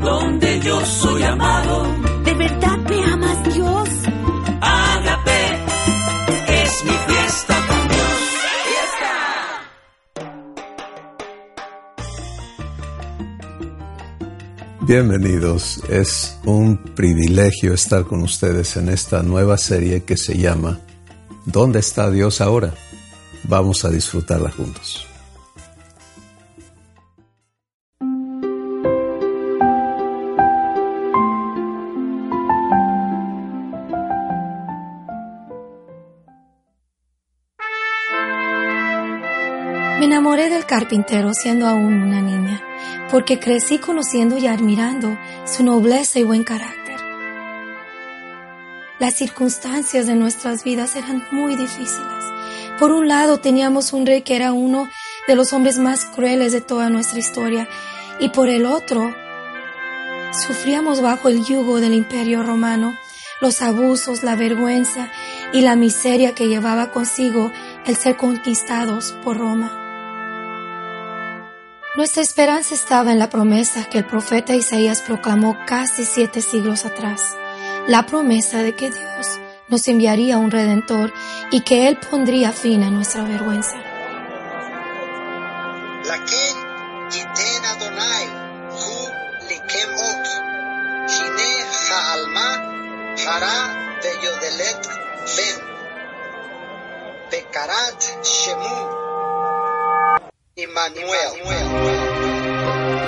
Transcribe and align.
donde 0.00 0.60
yo 0.60 0.84
soy 0.84 1.22
amado. 1.22 1.86
¿De 2.24 2.34
verdad 2.34 2.78
me 2.78 3.04
amas, 3.04 3.54
Dios? 3.54 3.88
Ágape, 4.60 5.46
es 6.48 6.84
mi 6.84 6.92
fiesta 6.92 7.66
con 7.68 7.88
Dios. 7.88 8.00
Bienvenidos, 14.80 15.82
es 15.88 16.38
un 16.44 16.76
privilegio 16.94 17.72
estar 17.74 18.04
con 18.04 18.22
ustedes 18.22 18.76
en 18.76 18.88
esta 18.88 19.22
nueva 19.22 19.56
serie 19.56 20.02
que 20.02 20.16
se 20.16 20.36
llama 20.36 20.80
¿Dónde 21.46 21.78
está 21.78 22.10
Dios 22.10 22.40
ahora? 22.40 22.74
Vamos 23.44 23.84
a 23.84 23.90
disfrutarla 23.90 24.50
juntos. 24.50 25.09
Carpintero 40.70 41.34
siendo 41.34 41.66
aún 41.66 42.00
una 42.00 42.22
niña, 42.22 42.62
porque 43.10 43.40
crecí 43.40 43.78
conociendo 43.78 44.38
y 44.38 44.46
admirando 44.46 45.18
su 45.44 45.64
nobleza 45.64 46.20
y 46.20 46.22
buen 46.22 46.44
carácter. 46.44 47.00
Las 49.00 49.16
circunstancias 49.16 50.06
de 50.06 50.14
nuestras 50.14 50.62
vidas 50.62 50.94
eran 50.94 51.26
muy 51.32 51.56
difíciles. 51.56 52.24
Por 52.78 52.92
un 52.92 53.08
lado 53.08 53.38
teníamos 53.38 53.92
un 53.92 54.06
rey 54.06 54.22
que 54.22 54.36
era 54.36 54.52
uno 54.52 54.88
de 55.26 55.34
los 55.34 55.52
hombres 55.52 55.76
más 55.78 56.04
crueles 56.04 56.52
de 56.52 56.60
toda 56.60 56.88
nuestra 56.88 57.18
historia, 57.18 57.68
y 58.20 58.28
por 58.28 58.48
el 58.48 58.64
otro 58.64 59.12
sufríamos 60.46 61.00
bajo 61.00 61.28
el 61.28 61.44
yugo 61.44 61.80
del 61.80 61.94
imperio 61.94 62.44
romano 62.44 62.96
los 63.40 63.60
abusos, 63.60 64.22
la 64.22 64.36
vergüenza 64.36 65.10
y 65.52 65.62
la 65.62 65.74
miseria 65.74 66.32
que 66.32 66.46
llevaba 66.46 66.92
consigo 66.92 67.50
el 67.86 67.96
ser 67.96 68.16
conquistados 68.16 69.16
por 69.24 69.38
Roma. 69.38 69.79
Nuestra 72.00 72.22
esperanza 72.22 72.74
estaba 72.74 73.12
en 73.12 73.18
la 73.18 73.28
promesa 73.28 73.84
que 73.84 73.98
el 73.98 74.06
profeta 74.06 74.54
Isaías 74.54 75.02
proclamó 75.02 75.54
casi 75.66 76.06
siete 76.06 76.40
siglos 76.40 76.86
atrás, 76.86 77.20
la 77.88 78.06
promesa 78.06 78.62
de 78.62 78.74
que 78.74 78.90
Dios 78.90 79.38
nos 79.68 79.86
enviaría 79.86 80.38
un 80.38 80.50
redentor 80.50 81.12
y 81.50 81.60
que 81.60 81.88
Él 81.88 81.98
pondría 81.98 82.52
fin 82.52 82.82
a 82.84 82.90
nuestra 82.90 83.22
vergüenza. 83.24 83.76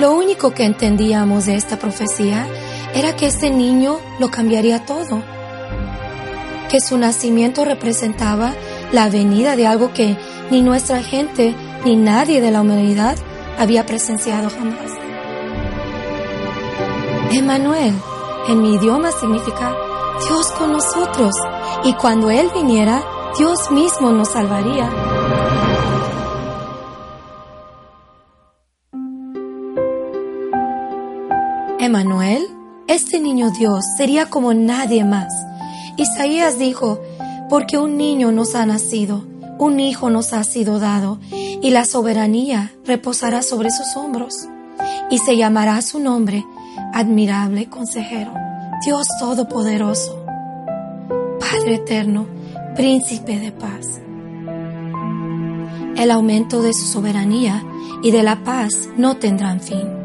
Lo 0.01 0.15
único 0.15 0.53
que 0.53 0.65
entendíamos 0.65 1.47
de 1.47 1.57
esta 1.57 1.79
profecía 1.79 2.47
era 2.95 3.15
que 3.17 3.27
este 3.27 3.51
niño 3.51 3.99
lo 4.19 4.31
cambiaría 4.31 4.85
todo, 4.85 5.23
que 6.69 6.81
su 6.81 6.99
nacimiento 6.99 7.65
representaba 7.65 8.53
la 8.93 9.09
venida 9.09 9.57
de 9.57 9.67
algo 9.67 9.93
que 9.93 10.17
ni 10.51 10.63
nuestra 10.63 11.03
gente 11.03 11.55
ni 11.85 11.97
nadie 11.97 12.41
de 12.41 12.51
la 12.51 12.61
humanidad 12.61 13.17
había 13.59 13.87
presenciado 13.87 14.51
jamás. 14.51 14.91
Emmanuel, 17.31 17.95
en 18.49 18.63
mi 18.63 18.75
idioma 18.75 19.11
significa 19.13 19.75
Dios 20.29 20.53
con 20.53 20.73
nosotros, 20.73 21.35
y 21.85 21.95
cuando 21.95 22.31
Él 22.31 22.51
viniera, 22.55 23.03
Dios 23.39 23.71
mismo 23.71 24.11
nos 24.13 24.33
salvaría. 24.33 25.22
Emanuel, 31.93 32.49
este 32.89 33.21
niño 33.21 33.51
Dios 33.51 33.85
sería 33.99 34.31
como 34.31 34.55
nadie 34.55 35.05
más. 35.05 35.31
Isaías 35.99 36.59
dijo, 36.59 36.99
porque 37.51 37.77
un 37.77 37.99
niño 37.99 38.33
nos 38.33 38.55
ha 38.55 38.65
nacido, 38.65 39.27
un 39.59 39.79
hijo 39.79 40.09
nos 40.09 40.33
ha 40.33 40.43
sido 40.43 40.79
dado, 40.79 41.19
y 41.31 41.69
la 41.69 41.85
soberanía 41.85 42.73
reposará 42.87 43.43
sobre 43.43 43.71
sus 43.71 43.95
hombros, 43.95 44.33
y 45.11 45.19
se 45.19 45.37
llamará 45.37 45.83
su 45.83 46.01
nombre, 46.01 46.47
admirable 46.95 47.69
consejero, 47.69 48.33
Dios 48.83 49.07
todopoderoso, 49.21 50.25
Padre 51.41 51.75
eterno, 51.75 52.27
príncipe 52.75 53.39
de 53.39 53.53
paz. 53.53 54.01
El 55.99 56.11
aumento 56.11 56.63
de 56.63 56.73
su 56.73 56.87
soberanía 56.87 57.63
y 58.03 58.13
de 58.13 58.23
la 58.23 58.43
paz 58.45 58.89
no 58.97 59.19
tendrán 59.19 59.61
fin. 59.61 60.02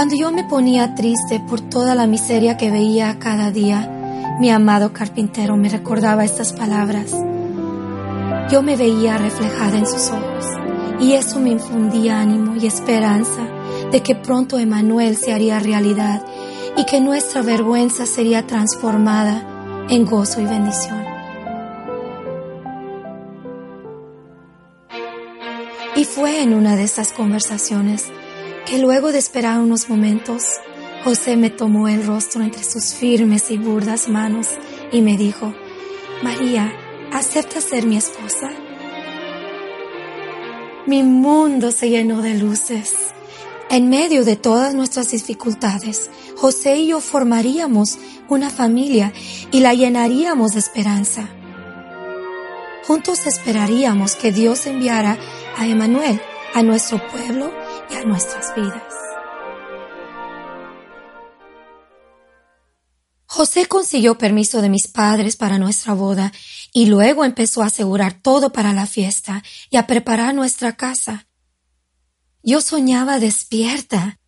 Cuando 0.00 0.16
yo 0.16 0.32
me 0.32 0.44
ponía 0.44 0.94
triste 0.94 1.40
por 1.46 1.60
toda 1.60 1.94
la 1.94 2.06
miseria 2.06 2.56
que 2.56 2.70
veía 2.70 3.18
cada 3.18 3.50
día, 3.50 4.38
mi 4.40 4.48
amado 4.48 4.94
carpintero 4.94 5.58
me 5.58 5.68
recordaba 5.68 6.24
estas 6.24 6.54
palabras. 6.54 7.14
Yo 8.50 8.62
me 8.62 8.76
veía 8.76 9.18
reflejada 9.18 9.76
en 9.76 9.86
sus 9.86 10.08
ojos 10.08 10.46
y 11.00 11.12
eso 11.12 11.38
me 11.38 11.50
infundía 11.50 12.18
ánimo 12.18 12.56
y 12.56 12.66
esperanza 12.66 13.46
de 13.92 14.02
que 14.02 14.14
pronto 14.14 14.58
Emanuel 14.58 15.18
se 15.18 15.34
haría 15.34 15.58
realidad 15.58 16.24
y 16.78 16.86
que 16.86 17.02
nuestra 17.02 17.42
vergüenza 17.42 18.06
sería 18.06 18.46
transformada 18.46 19.86
en 19.90 20.06
gozo 20.06 20.40
y 20.40 20.46
bendición. 20.46 21.04
Y 25.94 26.06
fue 26.06 26.42
en 26.42 26.54
una 26.54 26.74
de 26.76 26.84
esas 26.84 27.12
conversaciones 27.12 28.10
que 28.70 28.78
luego 28.78 29.10
de 29.10 29.18
esperar 29.18 29.58
unos 29.58 29.88
momentos, 29.88 30.44
José 31.02 31.36
me 31.36 31.50
tomó 31.50 31.88
el 31.88 32.06
rostro 32.06 32.40
entre 32.40 32.62
sus 32.62 32.94
firmes 32.94 33.50
y 33.50 33.58
burdas 33.58 34.08
manos 34.08 34.46
y 34.92 35.02
me 35.02 35.16
dijo, 35.16 35.52
María, 36.22 36.72
¿aceptas 37.12 37.64
ser 37.64 37.84
mi 37.84 37.96
esposa? 37.96 38.48
Mi 40.86 41.02
mundo 41.02 41.72
se 41.72 41.90
llenó 41.90 42.22
de 42.22 42.34
luces. 42.34 42.94
En 43.70 43.88
medio 43.88 44.24
de 44.24 44.36
todas 44.36 44.72
nuestras 44.72 45.10
dificultades, 45.10 46.08
José 46.36 46.76
y 46.76 46.86
yo 46.88 47.00
formaríamos 47.00 47.98
una 48.28 48.50
familia 48.50 49.12
y 49.50 49.60
la 49.60 49.74
llenaríamos 49.74 50.52
de 50.52 50.60
esperanza. 50.60 51.28
Juntos 52.86 53.26
esperaríamos 53.26 54.14
que 54.14 54.30
Dios 54.30 54.66
enviara 54.66 55.18
a 55.58 55.66
Emanuel 55.66 56.20
a 56.54 56.62
nuestro 56.62 57.00
pueblo 57.08 57.52
a 57.96 58.04
nuestras 58.04 58.54
vidas. 58.54 58.94
José 63.26 63.66
consiguió 63.66 64.18
permiso 64.18 64.60
de 64.60 64.68
mis 64.68 64.88
padres 64.88 65.36
para 65.36 65.58
nuestra 65.58 65.94
boda 65.94 66.32
y 66.72 66.86
luego 66.86 67.24
empezó 67.24 67.62
a 67.62 67.66
asegurar 67.66 68.14
todo 68.14 68.52
para 68.52 68.72
la 68.72 68.86
fiesta 68.86 69.42
y 69.70 69.76
a 69.76 69.86
preparar 69.86 70.34
nuestra 70.34 70.76
casa. 70.76 71.26
Yo 72.42 72.60
soñaba 72.60 73.18
despierta 73.18 74.18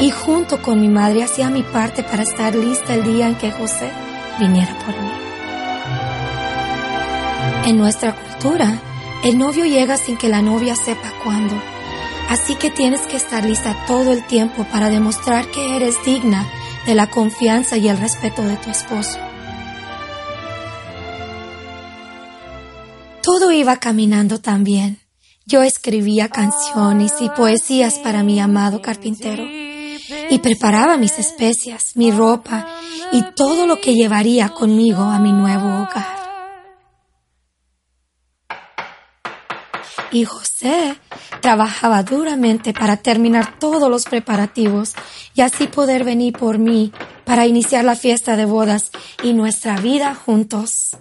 y 0.00 0.10
junto 0.10 0.62
con 0.62 0.80
mi 0.80 0.88
madre 0.88 1.24
hacía 1.24 1.50
mi 1.50 1.62
parte 1.62 2.02
para 2.02 2.22
estar 2.22 2.54
lista 2.54 2.94
el 2.94 3.04
día 3.04 3.28
en 3.28 3.36
que 3.36 3.50
José 3.50 3.90
viniera 4.38 4.78
por 4.78 4.94
mí. 4.96 5.10
En 7.66 7.78
nuestra 7.78 8.14
cultura, 8.14 8.80
el 9.22 9.36
novio 9.36 9.66
llega 9.66 9.96
sin 9.96 10.16
que 10.16 10.28
la 10.28 10.40
novia 10.40 10.74
sepa 10.74 11.12
cuándo. 11.22 11.54
Así 12.28 12.54
que 12.54 12.70
tienes 12.70 13.02
que 13.02 13.16
estar 13.16 13.44
lista 13.44 13.76
todo 13.86 14.12
el 14.12 14.24
tiempo 14.26 14.64
para 14.64 14.88
demostrar 14.88 15.50
que 15.50 15.76
eres 15.76 15.96
digna 16.04 16.48
de 16.86 16.94
la 16.94 17.08
confianza 17.08 17.76
y 17.76 17.88
el 17.88 17.98
respeto 17.98 18.42
de 18.42 18.56
tu 18.56 18.70
esposo. 18.70 19.18
Todo 23.22 23.52
iba 23.52 23.76
caminando 23.76 24.40
tan 24.40 24.64
bien. 24.64 25.00
Yo 25.44 25.62
escribía 25.62 26.28
canciones 26.28 27.12
y 27.20 27.28
poesías 27.30 27.98
para 27.98 28.22
mi 28.22 28.40
amado 28.40 28.80
carpintero 28.80 29.44
y 30.30 30.38
preparaba 30.38 30.96
mis 30.96 31.18
especias, 31.18 31.92
mi 31.96 32.10
ropa 32.10 32.66
y 33.12 33.22
todo 33.34 33.66
lo 33.66 33.80
que 33.80 33.94
llevaría 33.94 34.48
conmigo 34.50 35.02
a 35.02 35.18
mi 35.18 35.32
nuevo 35.32 35.66
hogar. 35.66 36.19
Y 40.12 40.24
José 40.24 40.96
trabajaba 41.40 42.02
duramente 42.02 42.72
para 42.72 42.96
terminar 42.96 43.58
todos 43.58 43.88
los 43.88 44.04
preparativos 44.04 44.94
y 45.34 45.42
así 45.42 45.66
poder 45.66 46.04
venir 46.04 46.32
por 46.32 46.58
mí 46.58 46.92
para 47.24 47.46
iniciar 47.46 47.84
la 47.84 47.94
fiesta 47.94 48.36
de 48.36 48.44
bodas 48.44 48.90
y 49.22 49.32
nuestra 49.32 49.76
vida 49.76 50.14
juntos. 50.14 50.96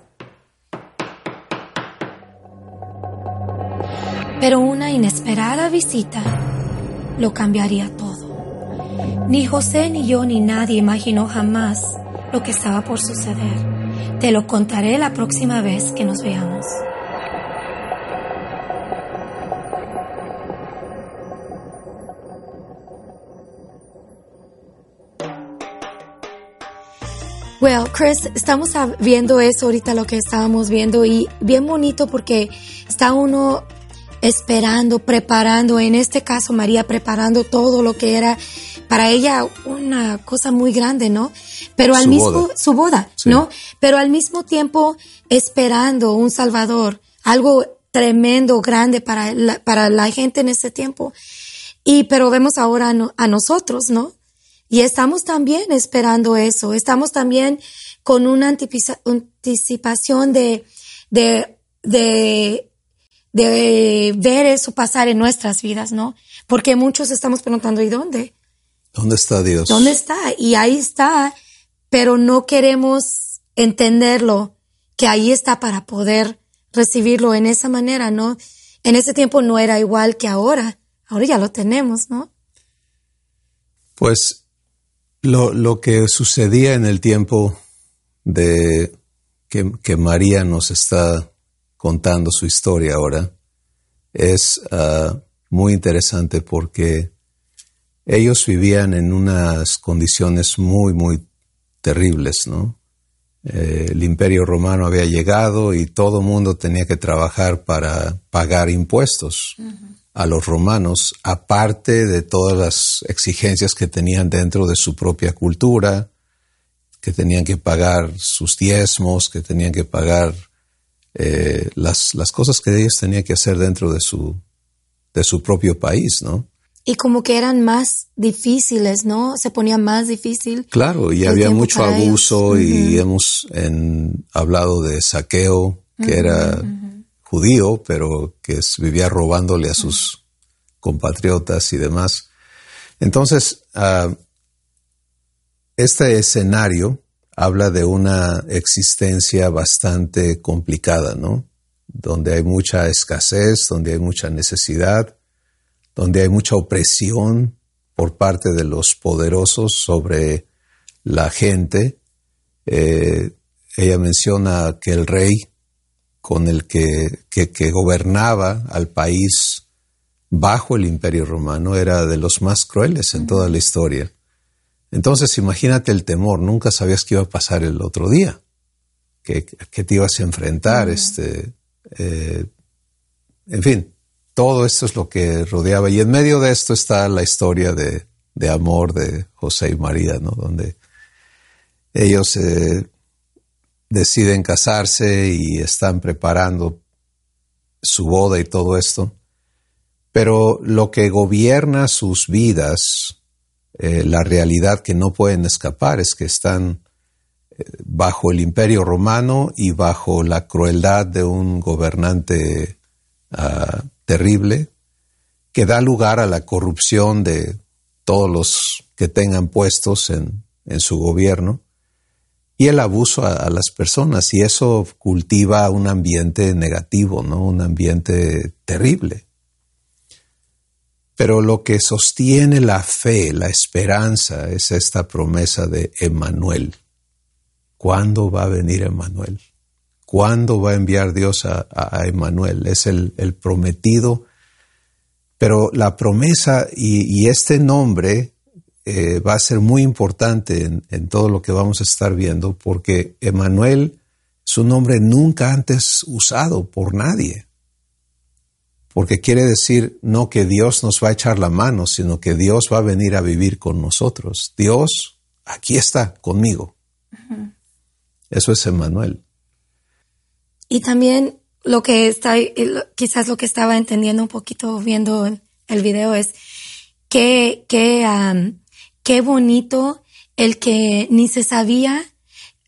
Pero 4.40 4.60
una 4.60 4.92
inesperada 4.92 5.70
visita 5.70 6.22
lo 7.18 7.34
cambiaría 7.34 7.90
todo. 7.98 9.28
Ni 9.28 9.46
José, 9.46 9.90
ni 9.90 10.08
yo, 10.08 10.24
ni 10.26 10.40
nadie 10.40 10.78
imaginó 10.78 11.28
jamás 11.28 11.98
lo 12.32 12.42
que 12.42 12.52
estaba 12.52 12.82
por 12.82 13.00
suceder. 13.00 14.20
Te 14.20 14.32
lo 14.32 14.48
contaré 14.48 14.98
la 14.98 15.14
próxima 15.14 15.62
vez 15.62 15.92
que 15.92 16.06
nos 16.06 16.22
veamos. 16.22 16.66
Well, 27.62 27.86
Chris, 27.92 28.30
estamos 28.36 28.72
viendo 29.00 29.40
eso 29.42 29.66
ahorita 29.66 29.94
lo 29.94 30.06
que 30.06 30.18
estábamos 30.18 30.70
viendo 30.70 31.04
y 31.06 31.28
bien 31.42 31.66
bonito 31.66 32.08
porque 32.08 32.50
está 32.88 33.12
uno 33.12 33.64
esperando, 34.22 35.00
preparando, 35.00 35.80
en 35.80 35.96
este 35.96 36.24
caso 36.24 36.54
María 36.54 36.88
preparando 36.88 37.44
todo 37.44 37.84
lo 37.84 37.94
que 37.98 38.16
era 38.16 38.38
para 38.88 39.10
ella 39.10 39.46
una 39.66 40.18
cosa 40.20 40.52
muy 40.52 40.72
grande, 40.72 41.10
¿no? 41.10 41.32
Pero 41.76 41.96
al 41.96 42.04
Su 42.04 42.10
mismo 42.10 42.32
boda. 42.32 42.54
su 42.58 42.74
boda, 42.74 43.10
Sí. 43.16 43.30
¿no? 43.30 43.50
Pero 43.80 43.98
al 43.98 44.10
mismo 44.10 44.44
tiempo 44.44 44.96
esperando 45.30 46.14
un 46.14 46.32
Salvador, 46.32 47.02
algo 47.24 47.66
tremendo, 47.92 48.62
grande 48.62 49.02
para 49.02 49.34
la, 49.34 49.60
para 49.64 49.90
la 49.90 50.10
gente 50.12 50.42
en 50.42 50.50
ese 50.50 50.72
tiempo. 50.72 51.12
Y 51.84 52.06
pero 52.06 52.30
vemos 52.30 52.58
ahora 52.58 52.90
a, 52.90 52.94
no- 52.94 53.14
a 53.18 53.28
nosotros, 53.28 53.90
¿no? 53.90 54.14
Y 54.70 54.82
estamos 54.82 55.24
también 55.26 55.72
esperando 55.72 56.38
eso. 56.38 56.74
Estamos 56.76 57.12
también 57.12 57.60
con 58.04 58.28
una 58.28 58.50
anticipación 58.50 60.32
de, 60.32 60.64
de, 61.10 61.58
de, 61.82 62.72
de 63.34 64.14
ver 64.16 64.46
eso 64.46 64.72
pasar 64.72 65.08
en 65.08 65.18
nuestras 65.18 65.64
vidas, 65.64 65.92
¿no? 65.92 66.16
Porque 66.46 66.76
muchos 66.76 67.10
estamos 67.10 67.42
preguntando, 67.42 67.82
¿y 67.82 67.90
dónde? 67.90 68.36
¿Dónde 68.94 69.16
está 69.16 69.42
Dios? 69.42 69.68
¿Dónde 69.68 69.92
está? 69.92 70.18
Y 70.38 70.54
ahí 70.56 70.78
está, 70.78 71.34
pero 71.90 72.18
no 72.18 72.46
queremos 72.46 73.42
entenderlo, 73.56 74.56
que 74.96 75.08
ahí 75.08 75.32
está 75.32 75.60
para 75.60 75.86
poder 75.86 76.40
recibirlo 76.74 77.34
en 77.34 77.46
esa 77.46 77.70
manera, 77.70 78.12
¿no? 78.12 78.38
En 78.84 78.96
ese 78.96 79.14
tiempo 79.14 79.42
no 79.42 79.58
era 79.58 79.80
igual 79.80 80.18
que 80.18 80.28
ahora. 80.28 80.80
Ahora 81.08 81.26
ya 81.26 81.38
lo 81.38 81.52
tenemos, 81.52 82.10
¿no? 82.10 82.32
Pues 83.96 84.46
lo, 85.22 85.54
lo 85.54 85.82
que 85.82 86.08
sucedía 86.08 86.74
en 86.74 86.86
el 86.86 87.02
tiempo 87.02 87.60
de 88.24 88.92
que, 89.48 89.72
que 89.84 89.98
María 89.98 90.44
nos 90.44 90.72
está 90.72 91.32
contando 91.78 92.30
su 92.32 92.46
historia 92.46 92.96
ahora 92.96 93.32
es 94.14 94.62
ah, 94.72 95.18
muy 95.50 95.74
interesante 95.74 96.42
porque 96.42 97.12
ellos 98.06 98.46
vivían 98.46 98.94
en 98.94 99.14
unas 99.14 99.78
condiciones 99.78 100.58
muy, 100.58 100.94
muy 100.94 101.28
terribles, 101.82 102.48
¿no? 102.48 102.78
Eh, 103.44 103.88
el 103.92 104.04
imperio 104.04 104.44
romano 104.44 104.86
había 104.86 105.06
llegado 105.06 105.74
y 105.74 105.86
todo 105.86 106.22
mundo 106.22 106.58
tenía 106.58 106.86
que 106.86 106.98
trabajar 106.98 107.64
para 107.64 108.20
pagar 108.30 108.70
impuestos 108.70 109.56
a 110.14 110.26
los 110.26 110.46
romanos, 110.46 111.14
aparte 111.24 112.06
de 112.06 112.22
todas 112.22 112.58
las 112.58 113.00
exigencias 113.08 113.74
que 113.76 113.88
tenían 113.88 114.30
dentro 114.30 114.66
de 114.68 114.76
su 114.76 114.96
propia 114.96 115.34
cultura, 115.34 116.10
que 117.02 117.14
tenían 117.14 117.46
que 117.46 117.58
pagar 117.58 118.12
sus 118.18 118.58
diezmos, 118.58 119.30
que 119.30 119.42
tenían 119.42 119.72
que 119.72 119.86
pagar 119.86 120.34
eh, 121.14 121.70
las, 121.76 122.14
las 122.16 122.32
cosas 122.32 122.60
que 122.60 122.76
ellos 122.78 122.94
tenían 123.00 123.24
que 123.24 123.34
hacer 123.34 123.58
dentro 123.58 123.92
de 123.94 124.00
su, 124.02 124.36
de 125.14 125.24
su 125.24 125.42
propio 125.42 125.80
país, 125.80 126.18
¿no? 126.22 126.46
Y 126.86 126.96
como 126.96 127.22
que 127.24 127.38
eran 127.38 127.62
más 127.62 128.08
difíciles, 128.16 129.06
¿no? 129.06 129.38
Se 129.38 129.52
ponía 129.52 129.78
más 129.78 130.08
difícil. 130.08 130.66
Claro, 130.66 131.14
y 131.14 131.26
había 131.26 131.52
mucho 131.52 131.86
ellos. 131.88 132.08
abuso 132.08 132.58
y 132.60 132.98
hemos 132.98 133.48
en- 133.52 134.26
hablado 134.34 134.82
de 134.82 135.00
saqueo, 135.02 135.78
que 136.04 136.18
era 136.18 136.62
judío, 137.30 137.84
pero 137.86 138.36
que 138.42 138.60
vivía 138.80 139.08
robándole 139.08 139.70
a 139.70 139.76
sus 139.76 140.26
compatriotas 140.80 141.72
y 141.74 141.78
demás. 141.78 142.30
Entonces, 143.00 143.66
ah, 143.76 144.10
este 145.78 146.18
escenario 146.18 147.04
habla 147.36 147.70
de 147.70 147.86
una 147.86 148.44
existencia 148.50 149.50
bastante 149.50 150.42
complicada, 150.42 151.14
¿no? 151.14 151.48
Donde 151.88 152.34
hay 152.34 152.44
mucha 152.44 152.88
escasez, 152.88 153.68
donde 153.70 153.94
hay 153.94 154.00
mucha 154.00 154.32
necesidad, 154.32 155.16
donde 155.96 156.24
hay 156.24 156.30
mucha 156.30 156.56
opresión 156.56 157.60
por 157.96 158.18
parte 158.18 158.54
de 158.54 158.64
los 158.64 158.96
poderosos 158.96 159.74
sobre 159.74 160.48
la 161.04 161.30
gente. 161.30 162.00
Eh, 162.66 163.38
ella 163.78 163.98
menciona 164.00 164.80
que 164.82 164.92
el 164.92 165.06
rey 165.06 165.30
con 166.22 166.48
el 166.48 166.66
que, 166.68 167.26
que, 167.30 167.52
que 167.52 167.72
gobernaba 167.72 168.64
al 168.70 168.88
país 168.88 169.68
bajo 170.30 170.76
el 170.76 170.86
imperio 170.86 171.26
romano 171.26 171.76
era 171.76 172.06
de 172.06 172.18
los 172.18 172.42
más 172.42 172.66
crueles 172.66 173.14
en 173.16 173.26
toda 173.26 173.50
la 173.50 173.58
historia. 173.58 174.12
Entonces 174.92 175.38
imagínate 175.38 175.92
el 175.92 176.04
temor, 176.04 176.40
nunca 176.40 176.72
sabías 176.72 177.06
qué 177.06 177.16
iba 177.16 177.24
a 177.24 177.30
pasar 177.30 177.64
el 177.64 177.82
otro 177.82 178.10
día, 178.10 178.42
que, 179.24 179.46
que 179.46 179.84
te 179.84 179.96
ibas 179.96 180.20
a 180.20 180.24
enfrentar, 180.24 180.90
este, 180.90 181.54
eh, 181.98 182.46
en 183.48 183.64
fin, 183.64 183.94
todo 184.34 184.66
esto 184.66 184.86
es 184.86 184.96
lo 184.96 185.10
que 185.10 185.46
rodeaba. 185.46 185.90
Y 185.90 186.00
en 186.00 186.10
medio 186.10 186.40
de 186.40 186.52
esto 186.52 186.74
está 186.74 187.08
la 187.10 187.24
historia 187.24 187.74
de, 187.74 188.08
de 188.36 188.50
amor 188.50 188.94
de 188.94 189.26
José 189.34 189.70
y 189.70 189.76
María, 189.76 190.20
¿no? 190.20 190.32
Donde 190.32 190.78
ellos 191.94 192.36
eh, 192.38 192.88
deciden 193.90 194.44
casarse 194.44 195.34
y 195.34 195.58
están 195.58 196.00
preparando 196.00 196.80
su 197.82 198.06
boda 198.06 198.40
y 198.40 198.44
todo 198.44 198.78
esto. 198.78 199.16
Pero 200.12 200.60
lo 200.64 200.92
que 200.92 201.10
gobierna 201.10 201.88
sus 201.88 202.28
vidas, 202.28 203.22
eh, 203.78 204.04
la 204.04 204.24
realidad 204.24 204.82
que 204.82 204.94
no 204.94 205.12
pueden 205.12 205.46
escapar 205.46 206.00
es 206.00 206.14
que 206.16 206.26
están 206.26 206.84
eh, 207.52 207.64
bajo 207.84 208.32
el 208.32 208.40
imperio 208.40 208.84
romano 208.84 209.52
y 209.56 209.72
bajo 209.72 210.24
la 210.24 210.48
crueldad 210.48 211.06
de 211.06 211.24
un 211.24 211.60
gobernante 211.60 212.78
ah, 213.32 213.84
terrible 214.06 214.70
que 215.52 215.66
da 215.66 215.82
lugar 215.82 216.20
a 216.20 216.28
la 216.28 216.46
corrupción 216.46 217.24
de 217.24 217.60
todos 218.04 218.30
los 218.30 218.60
que 218.96 219.08
tengan 219.08 219.48
puestos 219.48 220.10
en, 220.10 220.44
en 220.66 220.80
su 220.80 220.98
gobierno 220.98 221.62
y 222.62 222.68
el 222.68 222.82
abuso 222.82 223.26
a, 223.26 223.50
las 223.50 223.72
personas 223.72 224.34
y 224.34 224.42
eso 224.42 224.86
cultiva 224.98 225.70
un 225.70 225.88
ambiente 225.88 226.54
negativo, 226.54 227.24
¿no? 227.24 227.42
Un 227.46 227.62
ambiente 227.62 228.54
terrible. 228.66 229.28
Pero 231.16 231.40
lo 231.40 231.64
que 231.64 231.80
sostiene 231.80 232.60
la 232.60 232.84
fe, 232.84 233.32
la 233.32 233.48
esperanza, 233.48 234.50
es 234.50 234.72
esta 234.72 235.08
promesa 235.08 235.68
de 235.68 235.94
Emmanuel. 236.02 236.76
¿Cuándo 237.78 238.30
va 238.30 238.44
a 238.44 238.50
venir 238.50 238.84
Emmanuel? 238.84 239.40
¿Cuándo 240.06 240.60
va 240.60 240.72
a 240.72 240.76
enviar 240.76 241.14
Dios 241.14 241.46
a, 241.46 241.66
a, 241.74 242.08
Emmanuel? 242.08 242.68
Es 242.68 242.88
el, 242.88 243.14
prometido. 243.42 244.26
Pero 245.38 245.70
la 245.72 245.96
promesa 245.96 246.68
y 246.76 247.30
este 247.30 247.58
nombre 247.58 248.34
eh, 248.90 249.20
va 249.20 249.34
a 249.34 249.40
ser 249.40 249.60
muy 249.60 249.82
importante 249.82 250.66
en, 250.66 250.84
en, 250.90 251.08
todo 251.08 251.30
lo 251.30 251.42
que 251.42 251.52
vamos 251.52 251.80
a 251.80 251.84
estar 251.84 252.16
viendo, 252.16 252.54
porque 252.54 253.16
Emmanuel 253.22 254.00
es 254.46 254.58
un 254.58 254.68
nombre 254.70 255.00
nunca 255.00 255.54
antes 255.54 256.04
usado 256.08 256.66
por 256.66 256.94
nadie 256.94 257.50
porque 258.94 259.22
quiere 259.22 259.44
decir 259.44 259.98
no 260.02 260.30
que 260.30 260.44
Dios 260.44 260.84
nos 260.84 261.02
va 261.02 261.08
a 261.08 261.14
echar 261.14 261.40
la 261.40 261.50
mano, 261.50 261.88
sino 261.88 262.20
que 262.20 262.34
Dios 262.34 262.66
va 262.70 262.80
a 262.80 262.82
venir 262.82 263.16
a 263.16 263.22
vivir 263.22 263.58
con 263.58 263.82
nosotros. 263.82 264.54
Dios 264.58 265.20
aquí 265.46 265.78
está 265.78 266.16
conmigo. 266.16 266.76
Uh 267.14 267.34
-huh. 267.34 267.54
Eso 268.30 268.52
es 268.52 268.66
Emmanuel. 268.66 269.24
Y 270.68 270.82
también 270.82 271.40
lo 271.64 271.82
que 271.82 272.08
está, 272.08 272.36
quizás 272.96 273.30
lo 273.30 273.38
que 273.38 273.46
estaba 273.46 273.78
entendiendo 273.78 274.22
un 274.22 274.28
poquito 274.30 274.80
viendo 274.80 275.26
el, 275.26 275.42
el 275.68 275.82
video 275.82 276.14
es 276.14 276.34
que, 277.08 277.66
que 277.70 278.06
um, 278.06 278.59
qué 279.10 279.22
bonito 279.22 280.04
el 280.38 280.60
que 280.60 281.08
ni 281.10 281.28
se 281.28 281.44
sabía, 281.44 282.00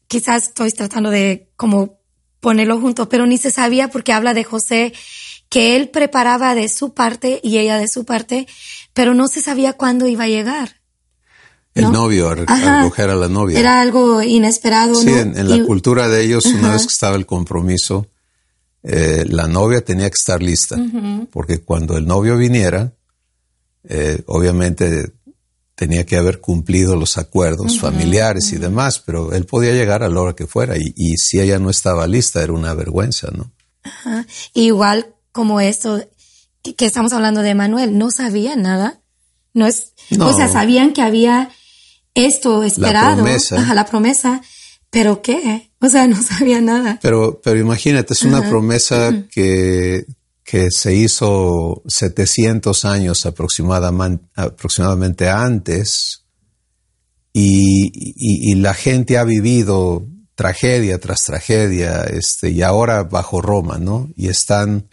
quizás 0.08 0.48
estoy 0.48 0.72
tratando 0.72 1.12
de 1.12 1.52
como 1.56 2.00
ponerlo 2.40 2.80
junto, 2.82 3.10
pero 3.10 3.28
ni 3.28 3.38
se 3.38 3.52
sabía 3.52 3.90
porque 3.90 4.12
habla 4.12 4.34
de 4.34 4.44
José 4.44 4.92
que 5.50 5.76
él 5.76 5.90
preparaba 5.90 6.56
de 6.56 6.68
su 6.68 6.96
parte 6.96 7.40
y 7.44 7.60
ella 7.60 7.78
de 7.78 7.88
su 7.88 8.06
parte, 8.06 8.48
pero 8.96 9.14
no 9.14 9.28
se 9.28 9.40
sabía 9.40 9.74
cuándo 9.74 10.08
iba 10.08 10.24
a 10.24 10.30
llegar. 10.30 10.82
El 11.76 11.84
¿no? 11.84 11.92
novio, 11.92 12.30
a, 12.30 12.32
a 12.32 12.44
Ajá. 12.48 12.78
recoger 12.80 13.12
a 13.12 13.16
la 13.16 13.28
novia. 13.28 13.60
Era 13.60 13.80
algo 13.80 14.24
inesperado, 14.24 14.96
Sí, 14.96 15.12
¿no? 15.12 15.18
en, 15.18 15.38
en 15.38 15.48
la 15.48 15.64
cultura 15.64 16.08
de 16.08 16.24
ellos, 16.24 16.48
una 16.48 16.72
vez 16.72 16.88
que 16.88 16.94
estaba 16.94 17.18
el 17.18 17.28
compromiso, 17.28 18.08
eh, 18.82 19.26
la 19.28 19.48
novia 19.48 19.86
tenía 19.86 20.10
que 20.10 20.18
estar 20.18 20.42
lista, 20.42 20.76
porque 21.30 21.60
cuando 21.60 21.98
el 21.98 22.08
novio 22.08 22.36
viniera, 22.36 22.96
eh, 23.84 24.24
obviamente 24.26 25.12
tenía 25.82 26.06
que 26.06 26.16
haber 26.16 26.40
cumplido 26.42 26.96
los 26.96 27.18
acuerdos 27.18 27.80
familiares 27.80 28.54
y 28.54 28.58
demás, 28.58 29.00
pero 29.04 29.34
él 29.34 29.48
podía 29.48 29.72
llegar 29.74 30.04
a 30.04 30.10
la 30.10 30.22
hora 30.22 30.36
que 30.36 30.46
fuera 30.46 30.78
y, 30.78 30.94
y 30.96 31.18
si 31.18 31.40
ella 31.40 31.58
no 31.58 31.72
estaba 31.72 32.06
lista 32.06 32.44
era 32.44 32.54
una 32.54 32.76
vergüenza, 32.76 33.30
¿no? 33.36 33.52
Ajá. 33.82 34.28
Igual 34.54 35.16
como 35.32 35.60
esto 35.60 36.00
que, 36.62 36.76
que 36.76 36.86
estamos 36.86 37.14
hablando 37.14 37.42
de 37.42 37.56
Manuel, 37.56 37.98
no 37.98 38.12
sabían 38.12 38.62
nada. 38.62 39.02
No 39.56 39.66
es, 39.66 39.94
No. 40.12 40.28
o 40.28 40.34
sea, 40.36 40.48
sabían 40.48 40.94
que 40.94 41.02
había 41.02 41.50
esto 42.14 42.62
esperado, 42.62 43.24
promesa. 43.24 43.56
Ajá, 43.58 43.74
la 43.74 43.88
promesa, 43.88 44.40
pero 44.92 45.24
qué, 45.24 45.72
o 45.82 45.90
sea, 45.90 46.06
no 46.14 46.22
sabía 46.22 46.62
nada. 46.62 47.00
Pero, 47.02 47.42
pero 47.44 47.60
imagínate, 47.60 48.14
es 48.14 48.22
una 48.22 48.48
promesa 48.48 49.12
que, 49.32 50.06
que 50.44 50.72
se 50.72 50.96
hizo 50.96 51.82
700 51.88 52.86
años 52.86 53.26
aproximadamente, 53.26 54.26
aproximadamente 54.36 55.30
antes 55.30 56.26
y, 57.34 57.88
y- 57.94 58.52
y 58.52 58.56
la 58.56 58.74
gente 58.74 59.18
ha 59.18 59.24
vivido 59.24 60.06
tragedia 60.36 61.00
tras 61.00 61.20
tragedia 61.24 62.04
este, 62.04 62.50
y 62.50 62.62
ahora 62.64 63.04
bajo 63.04 63.42
Roma, 63.42 63.78
¿no? 63.78 64.10
Y 64.16 64.28
están 64.28 64.88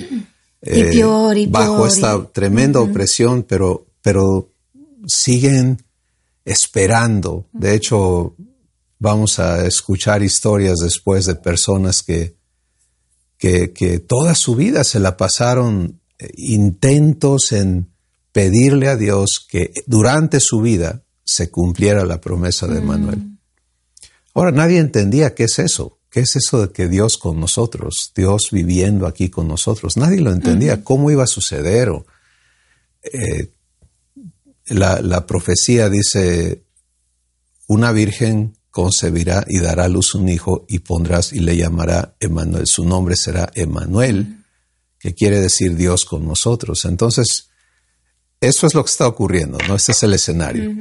Y 0.60 0.82
peor, 0.84 1.36
y 1.38 1.46
bajo 1.46 1.76
peor, 1.76 1.88
esta 1.88 2.24
tremenda 2.32 2.80
opresión, 2.80 3.44
pero, 3.44 3.86
pero 4.02 4.52
siguen 5.06 5.82
esperando. 6.44 7.46
De 7.52 7.74
hecho, 7.74 8.34
vamos 8.98 9.38
a 9.38 9.64
escuchar 9.66 10.22
historias 10.22 10.78
después 10.78 11.26
de 11.26 11.34
personas 11.36 12.02
que, 12.02 12.36
que, 13.38 13.72
que 13.72 14.00
toda 14.00 14.34
su 14.34 14.54
vida 14.56 14.84
se 14.84 15.00
la 15.00 15.16
pasaron 15.16 16.00
eh, 16.18 16.28
intentos 16.36 17.52
en 17.52 17.90
pedirle 18.32 18.88
a 18.88 18.96
Dios 18.96 19.46
que 19.48 19.72
durante 19.86 20.40
su 20.40 20.60
vida 20.60 21.02
se 21.24 21.50
cumpliera 21.50 22.04
la 22.04 22.20
promesa 22.20 22.66
de 22.66 22.80
Manuel. 22.80 23.38
Ahora, 24.34 24.50
nadie 24.50 24.78
entendía 24.78 25.34
qué 25.34 25.44
es 25.44 25.58
eso. 25.58 25.98
¿Qué 26.10 26.20
es 26.20 26.36
eso 26.36 26.66
de 26.66 26.72
que 26.72 26.88
Dios 26.88 27.18
con 27.18 27.38
nosotros, 27.38 28.12
Dios 28.16 28.48
viviendo 28.50 29.06
aquí 29.06 29.28
con 29.28 29.46
nosotros? 29.46 29.96
Nadie 29.96 30.20
lo 30.20 30.32
entendía. 30.32 30.82
¿Cómo 30.82 31.10
iba 31.10 31.24
a 31.24 31.26
suceder? 31.26 31.90
O, 31.90 32.06
eh, 33.02 33.52
la, 34.66 35.00
la 35.02 35.26
profecía 35.26 35.90
dice, 35.90 36.64
una 37.66 37.92
virgen 37.92 38.57
concebirá 38.78 39.44
y 39.48 39.58
dará 39.58 39.86
a 39.86 39.88
luz 39.88 40.14
un 40.14 40.28
hijo 40.28 40.64
y 40.68 40.78
pondrás 40.78 41.32
y 41.32 41.40
le 41.40 41.56
llamará 41.56 42.14
Emanuel. 42.20 42.68
Su 42.68 42.84
nombre 42.84 43.16
será 43.16 43.50
Emanuel, 43.56 44.44
que 45.00 45.16
quiere 45.16 45.40
decir 45.40 45.74
Dios 45.74 46.04
con 46.04 46.24
nosotros. 46.24 46.84
Entonces, 46.84 47.50
eso 48.40 48.68
es 48.68 48.74
lo 48.74 48.84
que 48.84 48.90
está 48.92 49.08
ocurriendo, 49.08 49.58
¿no? 49.66 49.74
Este 49.74 49.90
es 49.90 50.02
el 50.04 50.14
escenario. 50.14 50.72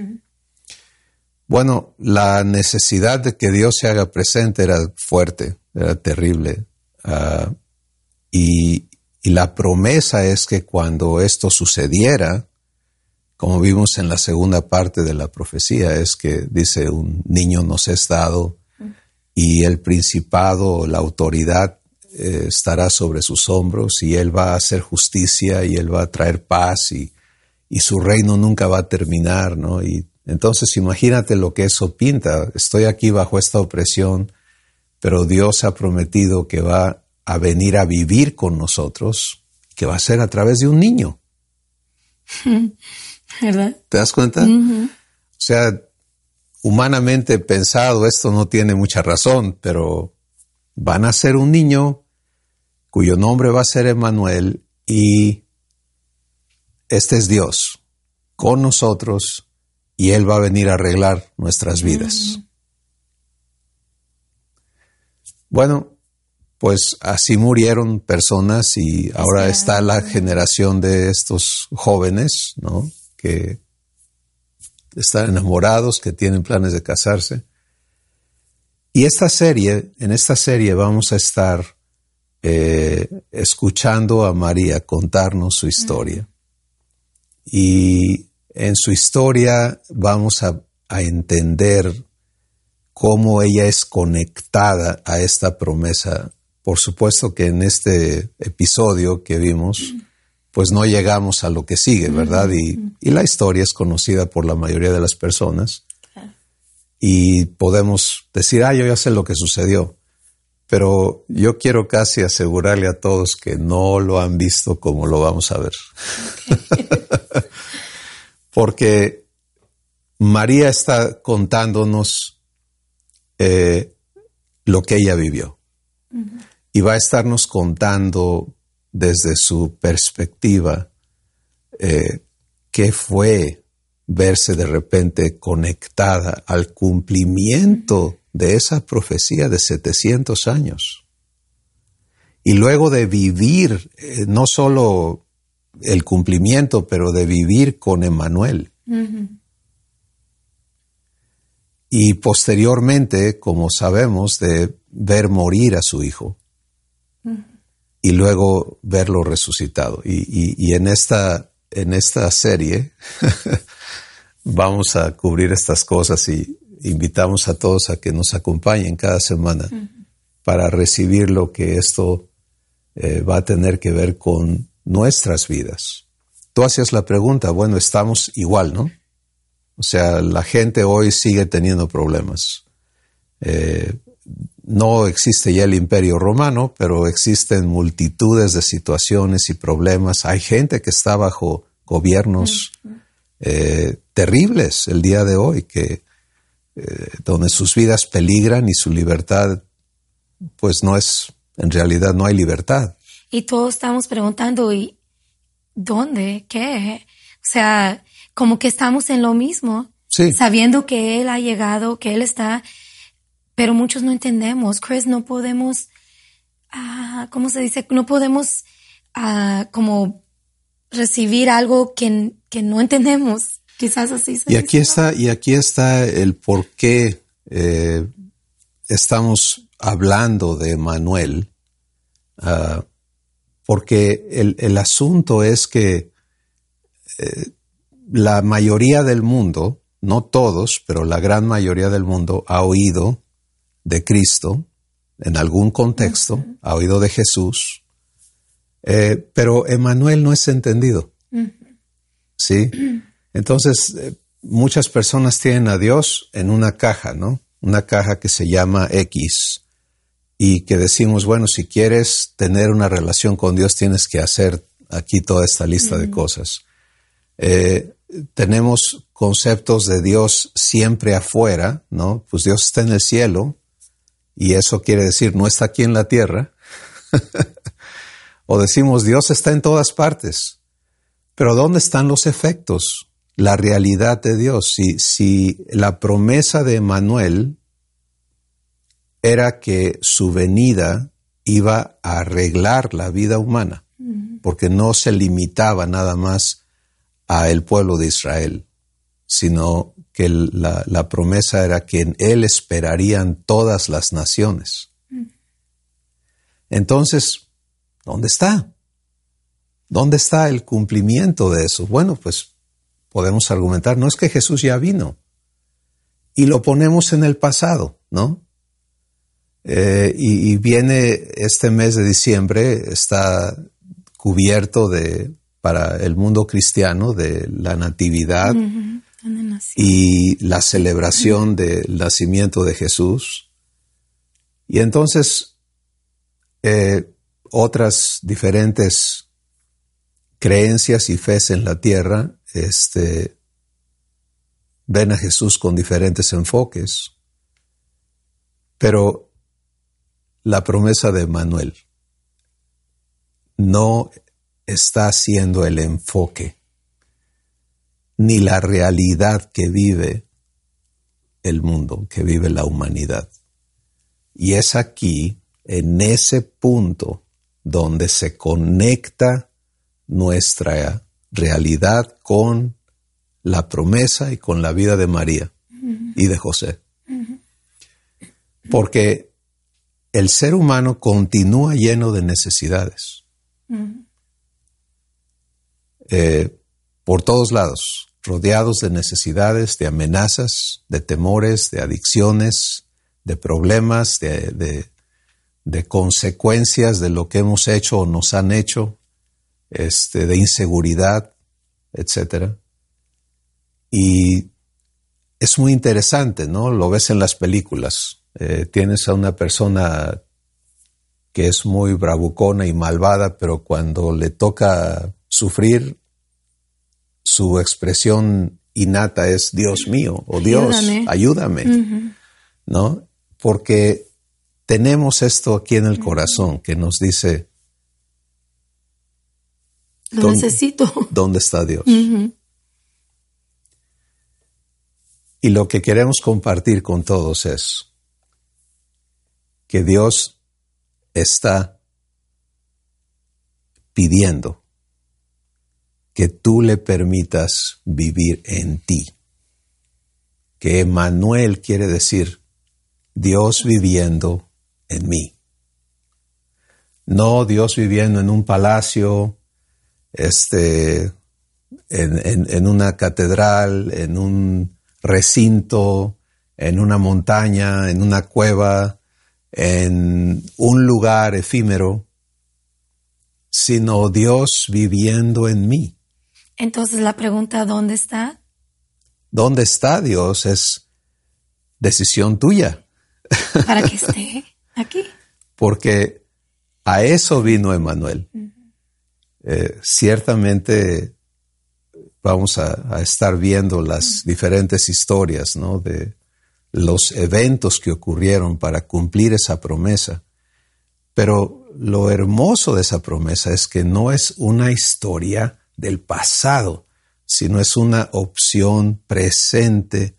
Bueno, 1.48 1.96
la 1.98 2.44
necesidad 2.44 3.20
de 3.20 3.36
que 3.36 3.50
Dios 3.50 3.77
se 3.82 3.88
haga 3.88 4.12
presente 4.12 4.62
era 4.62 4.77
fuerte, 4.96 5.58
era 5.74 5.96
terrible. 5.96 6.68
Ah, 7.04 7.51
y, 8.30 8.89
y 9.24 9.30
la 9.32 9.56
promesa 9.56 10.24
es 10.24 10.46
que 10.46 10.66
cuando 10.66 11.20
esto 11.20 11.50
sucediera, 11.50 12.48
como 13.38 13.62
vimos 13.62 13.98
en 14.00 14.10
la 14.10 14.17
segunda 14.17 14.67
parte 14.67 15.03
de 15.03 15.13
la 15.13 15.27
profecía, 15.27 15.96
es 15.96 16.15
que 16.15 16.48
dice, 16.50 16.89
un 16.89 17.22
niño 17.25 17.62
nos 17.62 17.88
es 17.88 18.08
dado 18.08 18.58
y 19.36 19.63
el 19.63 19.79
principado, 19.79 20.88
la 20.88 20.98
autoridad 20.98 21.79
eh, 22.12 22.46
estará 22.48 22.89
sobre 22.89 23.22
sus 23.22 23.48
hombros 23.50 24.01
y 24.01 24.15
él 24.15 24.36
va 24.36 24.53
a 24.53 24.56
hacer 24.56 24.82
justicia 24.82 25.63
y 25.63 25.75
él 25.75 25.94
va 25.94 26.01
a 26.01 26.12
traer 26.12 26.44
paz 26.44 26.91
y, 26.91 27.13
y 27.70 27.79
su 27.82 28.00
reino 28.00 28.38
nunca 28.38 28.67
va 28.67 28.79
a 28.79 28.89
terminar, 28.89 29.56
¿no? 29.56 29.84
Y 29.84 30.08
entonces 30.25 30.75
imagínate 30.75 31.36
lo 31.36 31.53
que 31.53 31.65
eso 31.65 31.96
pinta. 31.96 32.51
Estoy 32.56 32.86
aquí 32.86 33.12
bajo 33.12 33.38
esta 33.38 33.60
opresión, 33.60 34.32
pero 35.00 35.25
Dios 35.25 35.63
ha 35.63 35.75
prometido 35.75 36.48
que 36.48 36.62
va 36.62 37.03
a 37.24 37.38
venir 37.38 37.77
a 37.77 37.86
vivir 37.86 38.34
con 38.34 38.58
nosotros, 38.58 39.44
que 39.75 39.86
va 39.86 39.96
a 39.96 40.00
ser 40.00 40.22
a 40.22 40.27
través 40.27 40.58
de 40.58 40.67
un 40.67 40.79
niño. 40.79 41.20
¿Verdad? 43.41 43.75
¿Te 43.89 43.98
das 43.98 44.12
cuenta? 44.12 44.43
O 44.43 44.89
sea, 45.38 45.81
humanamente 46.63 47.39
pensado, 47.39 48.05
esto 48.05 48.31
no 48.31 48.48
tiene 48.48 48.75
mucha 48.75 49.01
razón, 49.01 49.57
pero 49.62 50.13
van 50.75 51.05
a 51.05 51.13
ser 51.13 51.36
un 51.36 51.51
niño 51.51 52.03
cuyo 52.89 53.15
nombre 53.15 53.50
va 53.50 53.62
a 53.62 53.65
ser 53.65 53.88
Emanuel 53.88 54.63
y 54.86 55.43
este 56.89 57.17
es 57.17 57.27
Dios 57.27 57.84
con 58.36 58.62
nosotros 58.62 59.48
y 59.98 60.12
Él 60.12 60.29
va 60.29 60.36
a 60.36 60.39
venir 60.39 60.69
a 60.69 60.75
arreglar 60.75 61.31
nuestras 61.38 61.81
vidas. 61.81 62.39
Bueno, 65.50 65.98
pues 66.57 66.98
así 67.01 67.38
murieron 67.38 68.00
personas 68.00 68.77
y 68.77 69.12
ahora 69.15 69.48
está 69.48 69.81
la 69.81 70.01
generación 70.01 70.81
de 70.81 71.10
estos 71.10 71.67
jóvenes, 71.72 72.53
¿no? 72.57 72.89
Que 73.18 73.60
están 74.96 75.30
enamorados, 75.30 76.00
que 76.00 76.14
tienen 76.14 76.44
planes 76.44 76.74
de 76.74 76.82
casarse. 76.82 77.44
Y 78.94 79.06
esta 79.06 79.30
serie, 79.30 79.92
en 80.00 80.12
esta 80.12 80.36
serie 80.36 80.74
vamos 80.74 81.12
a 81.12 81.18
estar 81.18 81.64
eh, 82.42 83.08
escuchando 83.32 84.26
a 84.26 84.34
María 84.34 84.80
contarnos 84.80 85.56
su 85.56 85.68
historia. 85.68 86.28
Y 87.46 88.30
en 88.54 88.76
su 88.76 88.92
historia 88.92 89.80
vamos 89.90 90.44
a, 90.44 90.64
a 90.88 91.02
entender 91.02 92.06
cómo 92.94 93.44
ella 93.44 93.68
es 93.68 93.86
conectada 93.86 95.02
a 95.06 95.20
esta 95.20 95.58
promesa. 95.60 96.34
Por 96.64 96.80
supuesto 96.80 97.36
que 97.36 97.48
en 97.48 97.62
este 97.62 98.34
episodio 98.40 99.24
que 99.24 99.38
vimos, 99.38 99.94
pues 100.58 100.72
no 100.72 100.86
llegamos 100.86 101.44
a 101.44 101.52
lo 101.52 101.68
que 101.68 101.78
sigue, 101.78 102.10
¿verdad? 102.10 102.50
Y, 102.50 102.80
y 103.00 103.12
la 103.12 103.22
historia 103.22 103.62
es 103.62 103.74
conocida 103.74 104.26
por 104.26 104.44
la 104.44 104.56
mayoría 104.56 104.92
de 104.92 105.00
las 105.00 105.14
personas. 105.14 105.84
Y 107.00 107.46
podemos 107.46 108.28
decir, 108.34 108.64
ah, 108.64 108.74
yo 108.74 108.84
ya 108.84 108.96
sé 108.96 109.12
lo 109.12 109.24
que 109.24 109.36
sucedió. 109.36 109.98
Pero 110.66 111.26
yo 111.28 111.60
quiero 111.60 111.88
casi 111.88 112.24
asegurarle 112.24 112.88
a 112.88 113.00
todos 113.00 113.36
que 113.36 113.56
no 113.56 114.00
lo 114.00 114.20
han 114.20 114.40
visto 114.40 114.80
como 114.80 115.06
lo 115.06 115.20
vamos 115.20 115.52
a 115.52 115.60
ver. 115.60 115.74
Porque 118.50 119.26
María 120.18 120.70
está 120.70 121.22
contándonos 121.22 122.42
eh, 123.38 123.94
lo 124.66 124.82
que 124.82 124.96
ella 124.96 125.14
vivió. 125.14 125.60
Y 126.74 126.82
va 126.82 126.94
a 126.94 126.98
estarnos 126.98 127.46
contando 127.46 128.56
desde 128.98 129.36
su 129.36 129.77
perspectiva 129.80 130.89
eh, 131.80 132.24
qué 132.72 132.92
fue 132.92 133.63
verse 134.08 134.56
de 134.56 134.66
repente 134.66 135.38
conectada 135.38 136.44
al 136.48 136.74
cumplimiento 136.74 138.18
de 138.34 138.56
esa 138.56 138.86
profecía 138.86 139.50
de 139.50 139.60
700 139.60 140.48
años. 140.48 141.06
Y 142.44 142.54
luego 142.54 142.89
de 142.89 143.06
vivir 143.06 143.92
eh, 143.98 144.25
no 144.27 144.46
solo 144.48 145.25
el 145.82 146.04
cumplimiento, 146.04 146.88
pero 146.88 147.12
de 147.12 147.25
vivir 147.25 147.77
con 147.77 148.04
Emanuel. 148.04 148.72
Y 151.89 152.16
posteriormente, 152.16 153.38
como 153.39 153.68
sabemos, 153.70 154.39
de 154.39 154.75
ver 154.89 155.30
morir 155.30 155.75
a 155.75 155.82
su 155.82 156.04
hijo 156.04 156.38
y 158.01 158.12
luego 158.12 158.80
verlo 158.82 159.24
resucitado. 159.24 160.01
Y, 160.06 160.16
y- 160.16 160.56
y 160.58 160.74
en, 160.74 160.88
esta, 160.88 161.50
en 161.72 161.94
esta 161.94 162.30
serie 162.32 162.92
vamos 164.44 164.96
a 164.96 165.12
cubrir 165.16 165.51
estas 165.51 165.84
cosas 165.84 166.27
y 166.30 166.58
invitamos 166.84 167.48
a 167.48 167.56
todos 167.56 167.89
a 167.89 167.98
que 167.98 168.12
nos 168.12 168.34
acompañen 168.34 168.96
cada 168.96 169.20
semana 169.20 169.70
para 170.44 170.70
recibir 170.70 171.30
lo 171.30 171.51
que 171.51 171.75
esto 171.75 172.30
eh, 172.96 173.22
va 173.22 173.38
a 173.38 173.46
tener 173.46 173.80
que 173.80 173.92
ver 173.92 174.18
con 174.18 174.70
nuestras 174.86 175.48
vidas. 175.48 176.06
Tú 176.54 176.63
hacías 176.63 176.94
la 176.94 177.06
pregunta, 177.06 177.51
bueno, 177.51 177.77
estamos 177.77 178.32
igual, 178.36 178.74
¿no? 178.74 178.89
O 179.75 179.84
sea, 179.84 180.22
la 180.22 180.42
gente 180.44 180.84
hoy 180.84 181.12
sigue 181.12 181.46
teniendo 181.46 181.88
problemas. 181.88 182.63
Eh, 183.42 183.94
no 184.68 185.08
existe 185.08 185.54
ya 185.54 185.64
el 185.64 185.74
imperio 185.74 186.20
romano, 186.20 186.74
pero 186.78 187.08
existen 187.08 187.66
multitudes 187.68 188.52
de 188.52 188.62
situaciones 188.62 189.50
y 189.50 189.54
problemas. 189.54 190.26
Hay 190.26 190.42
gente 190.42 190.82
que 190.82 190.90
está 190.90 191.16
bajo 191.16 191.66
gobiernos 191.86 192.74
eh, 193.40 193.98
terribles 194.14 194.90
el 194.90 195.02
día 195.02 195.24
de 195.24 195.38
hoy, 195.38 195.64
que 195.64 196.04
eh, 196.76 197.10
donde 197.24 197.48
sus 197.50 197.76
vidas 197.76 198.06
peligran 198.06 198.68
y 198.68 198.74
su 198.74 198.92
libertad, 198.92 199.64
pues 200.58 200.84
no 200.84 200.98
es, 200.98 201.32
en 201.56 201.72
realidad 201.72 202.14
no 202.14 202.26
hay 202.26 202.36
libertad. 202.36 202.98
Y 203.32 203.44
todos 203.44 203.74
estamos 203.74 204.08
preguntando, 204.08 204.74
¿y 204.74 204.98
dónde? 205.76 206.46
¿Qué? 206.50 207.06
O 207.36 207.40
sea, 207.50 208.04
como 208.34 208.60
que 208.60 208.68
estamos 208.68 209.10
en 209.10 209.22
lo 209.22 209.34
mismo, 209.34 209.90
Sí. 210.10 210.34
sabiendo 210.34 210.86
que 210.86 211.22
Él 211.22 211.30
ha 211.30 211.40
llegado, 211.40 212.00
que 212.00 212.14
Él 212.16 212.22
está, 212.22 212.64
pero 213.58 213.74
muchos 213.74 214.04
no 214.04 214.12
entendemos. 214.12 214.80
Chris, 214.80 215.08
no 215.08 215.26
podemos, 215.26 215.90
ah, 216.72 217.28
¿cómo 217.32 217.50
se 217.50 217.60
dice? 217.60 217.88
No 217.90 218.06
podemos 218.06 218.64
ah, 219.16 219.68
como 219.72 220.24
recibir 220.92 221.50
algo 221.50 221.96
que, 221.96 222.34
que 222.50 222.62
no 222.62 222.80
entendemos. 222.80 223.62
Quizás 223.80 224.12
así 224.12 224.38
se 224.38 224.54
Y 224.54 224.58
aquí 224.58 224.78
dice. 224.78 224.92
está, 224.92 225.14
y 225.16 225.30
aquí 225.30 225.56
está 225.56 226.06
el 226.06 226.36
por 226.36 226.68
qué 226.68 227.24
eh, 227.50 228.08
estamos 228.90 229.68
hablando 229.80 230.56
de 230.56 230.78
Manuel, 230.78 231.50
ah, 232.38 232.86
porque 233.66 234.28
el, 234.34 234.56
el 234.60 234.78
asunto 234.78 235.42
es 235.42 235.68
que 235.68 236.12
eh, 237.18 237.50
la 238.12 238.44
mayoría 238.44 239.02
del 239.02 239.24
mundo, 239.24 239.82
no 240.00 240.24
todos, 240.26 240.80
pero 240.86 241.06
la 241.06 241.20
gran 241.20 241.48
mayoría 241.48 241.90
del 241.90 242.04
mundo 242.04 242.44
ha 242.48 242.62
oído 242.62 243.24
de 243.88 244.03
Cristo 244.03 244.65
en 245.20 245.38
algún 245.38 245.72
contexto, 245.72 246.46
ha 246.62 246.75
oído 246.75 247.00
de 247.00 247.10
Jesús, 247.10 247.84
eh, 248.84 249.29
pero 249.34 249.65
Emanuel 249.65 250.24
no 250.24 250.34
es 250.34 250.48
entendido. 250.48 251.13
¿Sí? 252.36 252.70
Entonces, 253.34 253.96
eh, 253.98 254.13
muchas 254.41 254.89
personas 254.89 255.39
tienen 255.39 255.70
a 255.70 255.77
Dios 255.77 256.29
en 256.34 256.50
una 256.50 256.74
caja, 256.74 257.13
¿no? 257.13 257.39
Una 257.62 257.86
caja 257.86 258.20
que 258.20 258.29
se 258.29 258.48
llama 258.48 258.88
X 258.91 259.63
y 260.38 260.65
que 260.65 260.77
decimos, 260.77 261.25
bueno, 261.25 261.48
si 261.48 261.65
quieres 261.65 262.34
tener 262.36 262.70
una 262.70 262.89
relación 262.89 263.36
con 263.38 263.56
Dios 263.56 263.75
tienes 263.75 264.08
que 264.08 264.20
hacer 264.20 264.63
aquí 264.89 265.22
toda 265.22 265.46
esta 265.46 265.65
lista 265.65 265.98
de 265.98 266.12
cosas. 266.12 266.60
Eh, 267.39 267.96
tenemos 268.36 269.08
conceptos 269.13 269.88
de 269.88 270.01
Dios 270.01 270.51
siempre 270.53 271.15
afuera, 271.15 271.84
¿no? 271.89 272.24
Pues 272.29 272.44
Dios 272.44 272.65
está 272.65 272.82
en 272.82 272.91
el 272.91 273.01
cielo 273.01 273.58
y 274.39 274.53
eso 274.53 274.82
quiere 274.82 275.03
decir 275.03 275.36
no 275.36 275.48
está 275.48 275.65
aquí 275.65 275.84
en 275.84 275.94
la 275.94 276.06
tierra. 276.06 276.53
o 278.46 278.60
decimos 278.62 279.03
Dios 279.03 279.32
está 279.32 279.51
en 279.51 279.62
todas 279.62 279.91
partes. 279.91 280.60
Pero 281.34 281.56
¿dónde 281.56 281.79
están 281.79 282.08
los 282.08 282.27
efectos? 282.27 283.10
La 283.36 283.58
realidad 283.58 284.22
de 284.22 284.38
Dios. 284.38 284.74
Si, 284.75 285.00
si 285.00 285.65
la 285.70 286.00
promesa 286.00 286.63
de 286.63 286.82
Manuel 286.82 287.58
era 289.22 289.60
que 289.60 290.00
su 290.01 290.32
venida 290.32 291.12
iba 291.44 291.98
a 292.03 292.20
arreglar 292.20 292.94
la 292.94 293.10
vida 293.10 293.39
humana, 293.39 293.86
porque 294.41 294.70
no 294.70 294.94
se 294.94 295.12
limitaba 295.12 295.88
nada 295.88 296.15
más 296.15 296.65
a 297.27 297.50
el 297.50 297.63
pueblo 297.63 297.98
de 297.98 298.08
Israel, 298.08 298.67
sino 299.25 299.96
que 300.18 300.30
la, 300.30 301.10
promesa 301.10 301.64
era 301.64 301.86
que 301.86 302.00
en 302.02 302.16
él 302.18 302.44
esperarían 302.44 303.36
todas 303.36 303.88
las 303.88 304.14
naciones. 304.14 304.90
Entonces, 306.72 307.50
¿dónde 308.04 308.26
está? 308.26 308.74
¿Dónde 309.90 310.18
está 310.18 310.50
el 310.50 310.66
cumplimiento 310.66 311.52
de 311.52 311.66
eso? 311.66 311.86
Bueno, 311.86 312.16
pues 312.16 312.56
podemos 313.10 313.52
argumentar, 313.52 313.96
no 314.00 314.08
es 314.08 314.16
que 314.16 314.30
Jesús 314.30 314.64
ya 314.64 314.78
vino 314.78 315.18
y 316.34 316.48
lo 316.48 316.64
ponemos 316.64 317.14
en 317.14 317.24
el 317.24 317.38
pasado, 317.38 318.00
¿no? 318.10 318.42
Eh, 319.66 320.16
y, 320.18 320.58
viene 320.58 321.28
este 321.36 321.70
mes 321.70 321.94
de 321.94 322.04
diciembre, 322.04 322.92
está 322.92 323.56
cubierto 324.18 324.90
de, 324.90 325.32
para 325.62 325.98
el 325.98 326.16
mundo 326.16 326.48
cristiano 326.48 327.14
de 327.14 327.48
la 327.51 327.75
natividad. 327.75 328.56
Y 329.75 330.44
la 330.46 330.62
celebración 330.62 331.56
del 331.56 331.98
nacimiento 331.98 332.64
de 332.64 332.75
Jesús. 332.75 333.51
Y 334.68 334.80
entonces 334.80 335.58
eh, 336.62 337.14
otras 337.44 338.20
diferentes 338.22 339.30
creencias 340.40 341.10
y 341.10 341.18
fes 341.18 341.50
en 341.50 341.64
la 341.64 341.80
tierra 341.80 342.40
este, 342.53 343.38
ven 344.86 345.12
a 345.12 345.18
Jesús 345.18 345.58
con 345.58 345.75
diferentes 345.75 346.34
enfoques. 346.34 347.12
Pero 348.77 349.32
la 350.44 350.64
promesa 350.64 351.12
de 351.12 351.25
Manuel 351.25 351.74
no 353.58 354.12
está 354.66 355.12
siendo 355.12 355.66
el 355.66 355.80
enfoque 355.80 356.56
ni 358.18 358.40
la 358.40 358.60
realidad 358.60 359.50
que 359.51 359.70
vive 359.70 360.25
el 361.44 361.62
mundo, 361.62 362.08
que 362.10 362.24
vive 362.24 362.50
la 362.50 362.66
humanidad. 362.66 363.30
Y 364.34 364.53
es 364.53 364.75
aquí, 364.75 365.40
en 365.64 366.01
ese 366.01 366.42
punto, 366.42 367.24
donde 367.64 368.08
se 368.08 368.38
conecta 368.38 369.50
nuestra 370.08 371.03
realidad 371.32 372.18
con 372.24 372.75
la 373.44 373.70
promesa 373.70 374.32
y 374.32 374.38
con 374.38 374.62
la 374.62 374.74
vida 374.74 374.96
de 374.98 375.08
María 375.08 375.51
y 376.16 376.27
de 376.27 376.38
José. 376.38 376.80
Porque 378.70 379.32
el 380.12 380.30
ser 380.30 380.56
humano 380.56 381.00
continúa 381.00 381.75
lleno 381.75 382.12
de 382.12 382.22
necesidades. 382.24 383.24
Eh, 386.10 386.56
por 387.07 387.22
todos 387.22 387.53
lados, 387.53 388.09
rodeados 388.22 388.79
de 388.81 388.89
necesidades, 388.89 389.77
de 389.77 389.87
amenazas, 389.87 390.83
de 390.89 391.00
temores, 391.00 391.72
de 391.72 391.79
adicciones, 391.79 392.83
de 393.24 393.37
problemas, 393.37 394.20
de, 394.20 394.89
consecuencias 395.87 397.00
de 397.00 397.09
lo 397.09 397.29
que 397.29 397.37
hemos 397.37 397.70
hecho 397.70 398.00
o 398.00 398.05
nos 398.05 398.33
han 398.33 398.51
hecho, 398.51 398.98
este, 399.70 400.25
de 400.27 400.35
inseguridad, 400.35 401.33
etc. 401.93 402.55
Y 403.89 404.51
es 405.39 405.59
muy 405.59 405.72
interesante, 405.72 406.46
¿no? 406.46 406.72
Lo 406.72 406.89
ves 406.89 407.09
en 407.09 407.20
las 407.20 407.35
películas. 407.35 408.24
Eh, 408.37 408.65
tienes 408.65 409.07
a 409.07 409.13
una 409.13 409.33
persona 409.33 410.24
que 411.31 411.48
es 411.48 411.65
muy 411.65 411.93
bravucona 411.93 412.67
y 412.67 412.74
malvada, 412.74 413.37
pero 413.37 413.63
cuando 413.63 414.11
le 414.11 414.29
toca 414.29 415.13
sufrir, 415.29 415.98
su 417.29 417.59
expresión 417.59 418.57
innata 418.74 419.27
es 419.27 419.51
Dios 419.51 419.87
mío 419.90 420.24
o 420.27 420.40
Dios, 420.40 420.74
Ayúdame. 420.77 421.05
ayúdame, 421.09 422.13
¿no? 422.66 423.05
Porque 423.37 424.07
tenemos 424.66 425.22
esto 425.22 425.53
aquí 425.55 425.75
en 425.75 425.87
el 425.87 426.00
corazón 426.00 426.61
que 426.61 426.77
nos 426.77 427.00
dice, 427.01 427.50
Lo 430.11 430.22
¿Dónde? 430.22 430.37
necesito. 430.42 431.09
¿dónde 431.11 431.40
está 431.40 431.66
Dios? 431.66 431.83
Y 435.42 435.50
lo 435.50 435.68
que 435.68 435.81
queremos 435.81 436.22
compartir 436.24 436.81
con 436.81 437.03
todos 437.03 437.46
es 437.46 437.92
que 439.68 439.83
Dios 439.83 440.40
está 441.13 441.77
pidiendo 443.94 444.63
que 446.18 446.30
tú 446.30 446.64
le 446.64 446.77
permitas 446.77 447.84
vivir 447.86 448.42
en 448.46 448.80
ti. 448.80 449.06
Que 450.58 450.80
Emmanuel 450.80 451.62
quiere 451.62 451.86
decir 451.86 452.42
Dios 453.14 453.64
viviendo 453.64 454.50
en 454.90 455.08
mí. 455.08 455.36
No 457.06 457.46
Dios 457.46 457.75
viviendo 457.75 458.20
en 458.20 458.32
un 458.32 458.46
palacio, 458.46 459.38
este, 460.12 461.14
en 461.90 462.68
una 462.68 462.98
catedral, 462.98 463.94
en 463.94 464.18
un 464.18 464.75
recinto, 465.03 466.18
en 466.58 466.80
una 466.80 466.98
montaña, 466.98 467.92
en 467.92 468.01
una 468.01 468.24
cueva, 468.24 469.00
en 469.51 470.44
un 470.58 470.88
lugar 470.88 471.36
efímero, 471.36 472.08
sino 473.51 474.10
Dios 474.10 474.66
viviendo 474.72 475.48
en 475.48 475.68
mí. 475.68 475.97
Entonces 476.57 477.00
la 477.00 477.15
pregunta, 477.15 477.65
¿dónde 477.65 477.93
está? 477.93 478.41
¿Dónde 479.31 479.63
está 479.63 480.01
Dios? 480.01 480.46
Es 480.46 480.89
decisión 481.79 482.39
tuya. 482.39 482.85
Para 483.65 483.83
que 483.83 483.96
esté. 483.96 484.43
Aquí. 484.75 485.03
Porque 485.55 486.25
a 486.83 487.03
eso 487.03 487.41
vino 487.41 487.74
Emanuel. 487.74 488.29
Eh, 489.43 489.79
ciertamente 489.83 491.15
vamos 492.24 492.57
a, 492.57 492.96
a, 492.96 493.01
estar 493.01 493.37
viendo 493.37 493.81
las 493.81 494.24
diferentes 494.25 494.89
historias 494.89 495.55
¿no? 495.55 495.79
de 495.79 496.15
los 496.72 497.11
eventos 497.11 497.79
que 497.79 497.91
ocurrieron 497.91 498.57
para 498.57 498.81
cumplir 498.87 499.33
esa 499.33 499.61
promesa. 499.61 500.24
Pero 501.13 501.67
lo 501.75 502.11
hermoso 502.11 502.75
de 502.75 502.81
esa 502.81 503.01
promesa 503.01 503.53
es 503.53 503.67
que 503.67 503.83
no 503.83 504.11
es 504.11 504.33
una 504.37 504.72
historia 504.72 505.59
del 505.77 506.00
pasado, 506.00 506.85
sino 507.25 507.61
es 507.61 507.77
una 507.77 508.09
opción 508.11 509.01
presente 509.07 510.16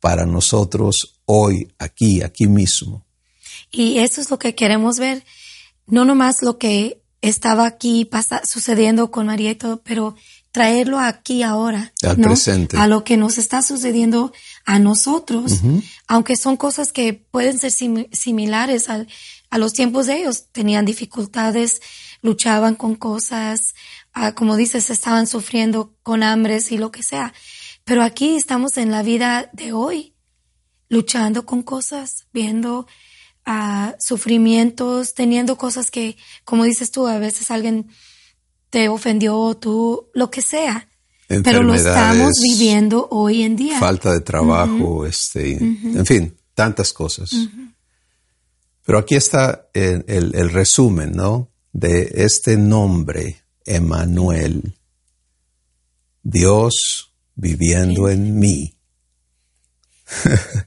para 0.00 0.26
nosotros 0.26 1.20
hoy, 1.26 1.72
aquí, 1.78 2.22
aquí 2.22 2.46
mismo. 2.46 3.04
Y 3.70 3.98
eso 3.98 4.20
es 4.20 4.30
lo 4.30 4.38
que 4.38 4.54
queremos 4.54 4.98
ver, 4.98 5.24
no 5.86 6.04
nomás 6.04 6.42
lo 6.42 6.58
que 6.58 7.02
estaba 7.20 7.66
aquí 7.66 8.04
pasa, 8.04 8.42
sucediendo 8.44 9.10
con 9.10 9.26
María 9.26 9.52
y 9.52 9.54
todo, 9.54 9.82
pero 9.82 10.16
traerlo 10.50 10.98
aquí 10.98 11.42
ahora. 11.42 11.92
Al 12.02 12.20
¿no? 12.20 12.28
presente. 12.28 12.76
A 12.76 12.86
lo 12.86 13.04
que 13.04 13.16
nos 13.16 13.38
está 13.38 13.62
sucediendo 13.62 14.32
a 14.64 14.78
nosotros, 14.78 15.60
aunque 16.06 16.36
son 16.36 16.56
cosas 16.56 16.92
que 16.92 17.14
pueden 17.14 17.58
ser 17.58 17.70
sim 17.70 18.06
similares 18.12 18.88
al, 18.88 19.08
a 19.50 19.58
los 19.58 19.72
tiempos 19.72 20.06
de 20.06 20.18
ellos. 20.18 20.46
Tenían 20.52 20.84
dificultades, 20.84 21.80
luchaban 22.20 22.74
con 22.74 22.94
cosas, 22.96 23.74
ah, 24.12 24.34
como 24.34 24.56
dices, 24.56 24.90
estaban 24.90 25.26
sufriendo 25.26 25.94
con 26.02 26.22
hambres 26.22 26.72
y 26.72 26.78
lo 26.78 26.90
que 26.90 27.02
sea. 27.02 27.32
Pero 27.84 28.02
aquí 28.02 28.36
estamos 28.36 28.76
en 28.76 28.90
la 28.90 29.02
vida 29.02 29.50
de 29.52 29.72
hoy, 29.72 30.14
luchando 30.88 31.44
con 31.44 31.62
cosas, 31.62 32.26
viendo 32.32 32.86
ah, 33.44 33.94
sufrimientos, 33.98 35.14
teniendo 35.14 35.56
cosas 35.56 35.90
que, 35.90 36.16
como 36.44 36.64
dices 36.64 36.90
tú, 36.90 37.06
a 37.06 37.18
veces 37.18 37.50
alguien 37.50 37.88
te 38.70 38.88
ofendió, 38.88 39.54
tú, 39.60 40.10
lo 40.14 40.30
que 40.30 40.42
sea. 40.42 40.88
Pero 41.28 41.62
lo 41.62 41.74
estamos 41.74 42.32
viviendo 42.42 43.08
hoy 43.10 43.42
en 43.42 43.56
día. 43.56 43.78
Falta 43.78 44.12
de 44.12 44.20
trabajo, 44.20 45.06
este, 45.06 45.56
en 45.56 46.04
fin, 46.04 46.36
tantas 46.54 46.92
cosas. 46.92 47.30
Pero 48.84 48.98
aquí 48.98 49.14
está 49.14 49.68
el, 49.72 50.04
el, 50.08 50.34
el, 50.34 50.50
resumen, 50.50 51.12
¿no? 51.12 51.50
De 51.72 52.10
este 52.16 52.56
nombre, 52.56 53.41
Emanuel. 53.66 54.76
Dios 56.22 57.12
viviendo 57.34 58.08
en 58.08 58.38
mí. 58.38 58.76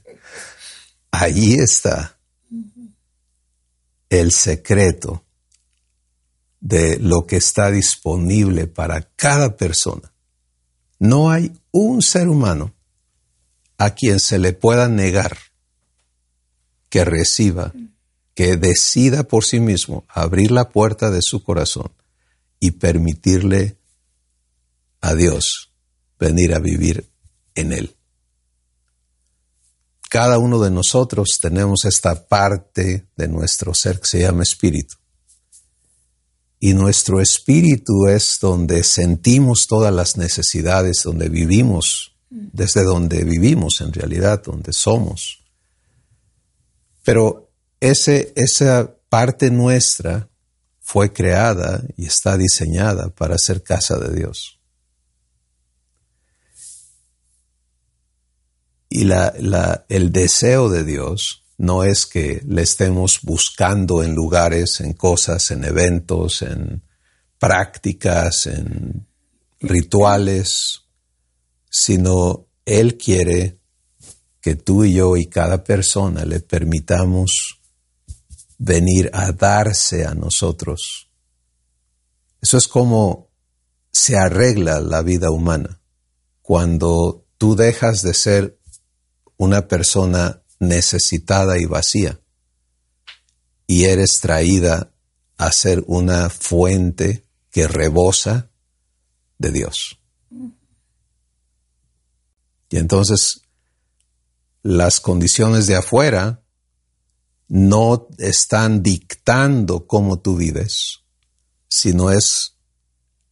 Ahí 1.10 1.54
está 1.54 2.18
el 4.10 4.32
secreto 4.32 5.24
de 6.60 6.98
lo 6.98 7.26
que 7.26 7.36
está 7.36 7.70
disponible 7.70 8.66
para 8.66 9.02
cada 9.16 9.56
persona. 9.56 10.12
No 10.98 11.30
hay 11.30 11.52
un 11.70 12.02
ser 12.02 12.28
humano 12.28 12.74
a 13.78 13.90
quien 13.94 14.20
se 14.20 14.38
le 14.38 14.52
pueda 14.52 14.88
negar 14.88 15.38
que 16.88 17.04
reciba, 17.04 17.72
que 18.34 18.56
decida 18.56 19.24
por 19.24 19.44
sí 19.44 19.60
mismo 19.60 20.04
abrir 20.08 20.50
la 20.50 20.70
puerta 20.70 21.10
de 21.10 21.20
su 21.22 21.42
corazón 21.42 21.95
y 22.58 22.72
permitirle 22.72 23.78
a 25.00 25.14
Dios 25.14 25.72
venir 26.18 26.54
a 26.54 26.58
vivir 26.58 27.10
en 27.54 27.72
él. 27.72 27.96
Cada 30.08 30.38
uno 30.38 30.60
de 30.60 30.70
nosotros 30.70 31.38
tenemos 31.40 31.84
esta 31.84 32.26
parte 32.26 33.08
de 33.16 33.28
nuestro 33.28 33.74
ser 33.74 34.00
que 34.00 34.06
se 34.06 34.20
llama 34.20 34.42
espíritu 34.42 34.96
y 36.58 36.74
nuestro 36.74 37.20
espíritu 37.20 38.06
es 38.08 38.38
donde 38.40 38.82
sentimos 38.82 39.66
todas 39.66 39.92
las 39.92 40.16
necesidades, 40.16 41.02
donde 41.04 41.28
vivimos, 41.28 42.16
desde 42.30 42.82
donde 42.82 43.24
vivimos 43.24 43.80
en 43.82 43.92
realidad, 43.92 44.42
donde 44.42 44.72
somos. 44.72 45.44
Pero 47.04 47.52
ese, 47.78 48.32
esa 48.36 48.96
parte 49.08 49.50
nuestra 49.50 50.28
fue 50.88 51.12
creada 51.12 51.82
y 51.96 52.06
está 52.06 52.36
diseñada 52.36 53.08
para 53.08 53.36
ser 53.38 53.64
casa 53.64 53.98
de 53.98 54.14
Dios. 54.14 54.60
Y 58.88 59.02
la, 59.02 59.84
el 59.88 60.12
deseo 60.12 60.68
de 60.68 60.84
Dios 60.84 61.42
no 61.58 61.82
es 61.82 62.06
que 62.06 62.40
le 62.46 62.62
estemos 62.62 63.18
buscando 63.22 64.04
en 64.04 64.14
lugares, 64.14 64.80
en 64.80 64.92
cosas, 64.92 65.50
en 65.50 65.64
eventos, 65.64 66.42
en 66.42 66.84
prácticas, 67.40 68.46
en 68.46 69.08
rituales, 69.58 70.82
sino 71.68 72.46
Él 72.64 72.96
quiere 72.96 73.58
que 74.40 74.54
tú 74.54 74.84
y 74.84 74.94
yo 74.94 75.16
y 75.16 75.26
cada 75.26 75.64
persona 75.64 76.24
le 76.24 76.38
permitamos 76.38 77.55
venir 78.58 79.10
a 79.12 79.32
darse 79.32 80.06
a 80.06 80.14
nosotros. 80.14 81.08
Eso 82.40 82.56
es 82.56 82.68
como 82.68 83.28
se 83.90 84.16
arregla 84.16 84.80
la 84.80 85.02
vida 85.02 85.30
humana. 85.30 85.80
Cuando 86.42 87.24
tú 87.38 87.56
dejas 87.56 88.02
de 88.02 88.14
ser 88.14 88.58
una 89.36 89.68
persona 89.68 90.42
necesitada 90.58 91.58
y 91.58 91.66
vacía 91.66 92.20
y 93.66 93.84
eres 93.84 94.20
traída 94.20 94.92
a 95.36 95.52
ser 95.52 95.82
una 95.86 96.30
fuente 96.30 97.24
que 97.50 97.68
rebosa 97.68 98.50
de 99.38 99.50
Dios. 99.50 99.98
Y 102.70 102.78
entonces 102.78 103.42
las 104.62 105.00
condiciones 105.00 105.66
de 105.66 105.76
afuera 105.76 106.42
no 107.48 108.08
están 108.18 108.82
dictando 108.82 109.86
cómo 109.86 110.18
tú 110.18 110.36
vives, 110.36 111.00
sino 111.68 112.10
es 112.10 112.56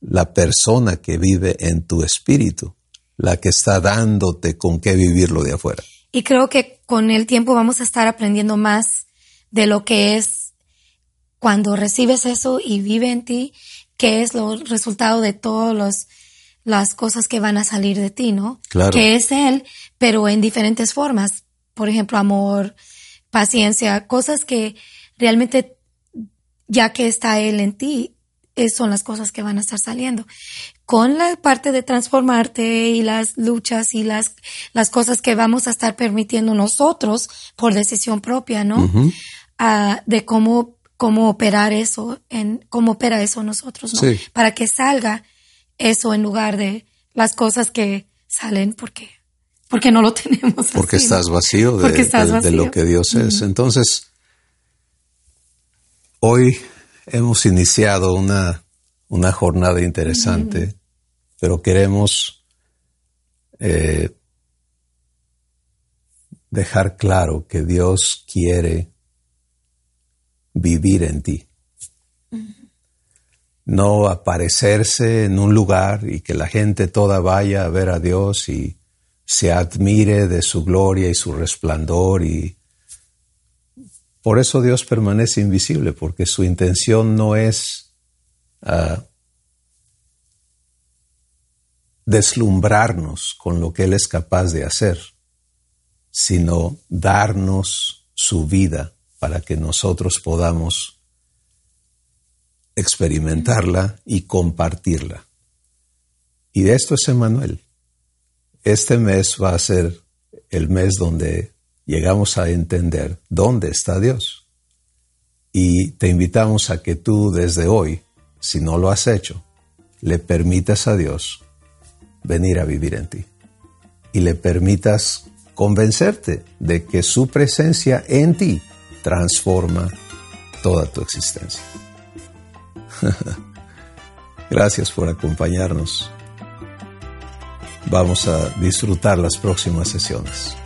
la 0.00 0.32
persona 0.32 0.96
que 0.96 1.18
vive 1.18 1.56
en 1.58 1.86
tu 1.86 2.02
espíritu 2.02 2.74
la 3.16 3.36
que 3.36 3.48
está 3.48 3.80
dándote 3.80 4.56
con 4.58 4.80
qué 4.80 4.94
vivirlo 4.94 5.42
de 5.42 5.52
afuera. 5.52 5.82
Y 6.12 6.22
creo 6.22 6.48
que 6.48 6.80
con 6.86 7.10
el 7.10 7.26
tiempo 7.26 7.54
vamos 7.54 7.80
a 7.80 7.84
estar 7.84 8.06
aprendiendo 8.06 8.56
más 8.56 9.06
de 9.50 9.66
lo 9.66 9.84
que 9.84 10.16
es 10.16 10.52
cuando 11.38 11.76
recibes 11.76 12.26
eso 12.26 12.60
y 12.64 12.80
vive 12.80 13.10
en 13.10 13.24
ti, 13.24 13.52
que 13.96 14.22
es 14.22 14.34
lo 14.34 14.56
resultado 14.56 15.20
de 15.20 15.32
todas 15.32 16.06
las 16.64 16.94
cosas 16.94 17.28
que 17.28 17.40
van 17.40 17.56
a 17.56 17.64
salir 17.64 17.98
de 17.98 18.10
ti, 18.10 18.32
¿no? 18.32 18.60
Claro. 18.68 18.92
Que 18.92 19.16
es 19.16 19.30
Él, 19.30 19.64
pero 19.98 20.28
en 20.28 20.40
diferentes 20.40 20.92
formas. 20.92 21.44
Por 21.74 21.88
ejemplo, 21.88 22.18
amor, 22.18 22.74
paciencia, 23.34 24.06
cosas 24.06 24.44
que 24.44 24.76
realmente, 25.18 25.76
ya 26.68 26.92
que 26.92 27.08
está 27.08 27.40
Él 27.40 27.58
en 27.58 27.72
ti, 27.72 28.14
son 28.72 28.90
las 28.90 29.02
cosas 29.02 29.32
que 29.32 29.42
van 29.42 29.58
a 29.58 29.60
estar 29.60 29.80
saliendo 29.80 30.24
con 30.86 31.18
la 31.18 31.34
parte 31.34 31.72
de 31.72 31.82
transformarte 31.82 32.90
y 32.90 33.02
las 33.02 33.36
luchas 33.36 33.94
y 33.94 34.04
las, 34.04 34.36
las 34.72 34.90
cosas 34.90 35.20
que 35.20 35.34
vamos 35.34 35.66
a 35.66 35.70
estar 35.70 35.96
permitiendo 35.96 36.54
nosotros 36.54 37.28
por 37.56 37.74
decisión 37.74 38.20
propia, 38.20 38.62
¿no? 38.62 38.88
Ah, 39.58 40.02
de 40.06 40.24
cómo, 40.24 40.76
cómo 40.96 41.28
operar 41.28 41.72
eso, 41.72 42.20
en, 42.28 42.64
cómo 42.68 42.92
opera 42.92 43.20
eso 43.20 43.42
nosotros, 43.42 43.94
¿no? 43.94 44.00
Sí. 44.00 44.20
Para 44.32 44.54
que 44.54 44.68
salga 44.68 45.24
eso 45.78 46.14
en 46.14 46.22
lugar 46.22 46.56
de 46.56 46.86
las 47.14 47.34
cosas 47.34 47.72
que 47.72 48.06
salen 48.28 48.74
porque, 48.74 49.10
porque 49.74 49.90
no 49.90 50.02
lo 50.02 50.14
tenemos. 50.14 50.68
Porque 50.72 50.96
estás 50.98 51.28
vacío 51.28 51.76
de, 51.76 51.82
Porque 51.82 52.02
estás 52.02 52.30
de- 52.30 52.40
de 52.42 52.50
lo 52.52 52.70
que 52.70 52.84
Dios 52.84 53.12
es. 53.16 53.42
Entonces, 53.42 54.06
hoy 56.20 56.56
hemos 57.06 57.44
iniciado 57.44 58.14
una, 58.14 58.64
una 59.08 59.32
jornada 59.32 59.80
interesante, 59.82 60.76
pero 61.40 61.60
queremos 61.60 62.44
eh, 63.58 64.16
dejar 66.50 66.96
claro 66.96 67.46
que 67.48 67.64
Dios 67.64 68.24
quiere 68.32 68.92
vivir 70.52 71.02
en 71.02 71.20
ti. 71.22 71.48
No 73.64 74.06
aparecerse 74.08 75.24
en 75.24 75.40
un 75.40 75.52
lugar 75.52 76.08
y 76.08 76.20
que 76.20 76.34
la 76.34 76.46
gente 76.46 76.86
toda 76.86 77.18
vaya 77.18 77.64
a 77.64 77.68
ver 77.70 77.88
a 77.88 77.98
Dios 77.98 78.48
y 78.48 78.78
se 79.24 79.52
admire 79.52 80.28
de 80.28 80.42
su 80.42 80.64
gloria 80.64 81.08
y 81.08 81.14
su 81.14 81.32
resplandor 81.32 82.24
y 82.24 82.56
por 84.24 84.38
eso 84.38 84.62
Dios 84.62 84.86
permanece 84.86 85.42
invisible, 85.42 85.92
porque 85.92 86.24
su 86.24 86.44
intención 86.44 87.14
no 87.14 87.36
es 87.36 87.92
ah, 88.62 89.04
deslumbrarnos 92.06 93.34
con 93.38 93.60
lo 93.60 93.74
que 93.74 93.84
Él 93.84 93.92
es 93.92 94.08
capaz 94.08 94.52
de 94.52 94.64
hacer, 94.64 94.98
sino 96.10 96.78
darnos 96.88 98.06
su 98.14 98.46
vida 98.46 98.94
para 99.18 99.40
que 99.40 99.56
nosotros 99.56 100.20
podamos 100.20 101.02
experimentarla 102.76 104.00
y 104.04 104.22
compartirla. 104.22 105.26
Y 106.52 106.62
de 106.62 106.74
esto 106.74 106.94
es 106.94 107.08
Emanuel. 107.08 107.63
Este 108.64 108.96
mes 108.96 109.36
va 109.40 109.54
a 109.54 109.58
ser 109.58 110.00
el 110.48 110.70
mes 110.70 110.94
donde 110.98 111.52
llegamos 111.84 112.38
a 112.38 112.48
entender 112.48 113.18
dónde 113.28 113.68
está 113.68 114.00
Dios. 114.00 114.46
Y 115.52 115.92
te 115.92 116.08
invitamos 116.08 116.70
a 116.70 116.82
que 116.82 116.96
tú 116.96 117.30
desde 117.30 117.66
hoy, 117.66 118.00
si 118.40 118.60
no 118.60 118.78
lo 118.78 118.90
has 118.90 119.06
hecho, 119.06 119.44
le 120.00 120.18
permitas 120.18 120.88
a 120.88 120.96
Dios 120.96 121.44
venir 122.22 122.58
a 122.58 122.64
vivir 122.64 122.94
en 122.94 123.06
ti. 123.06 123.24
Y 124.12 124.20
le 124.20 124.34
permitas 124.34 125.26
convencerte 125.54 126.42
de 126.58 126.84
que 126.84 127.02
su 127.02 127.28
presencia 127.28 128.02
en 128.08 128.34
ti 128.34 128.62
transforma 129.02 129.90
toda 130.62 130.86
tu 130.86 131.02
existencia. 131.02 131.62
Gracias 134.50 134.90
por 134.90 135.08
acompañarnos. 135.08 136.10
Vamos 137.86 138.26
a 138.28 138.48
disfrutar 138.60 139.18
las 139.18 139.36
próximas 139.36 139.88
sesiones. 139.88 140.56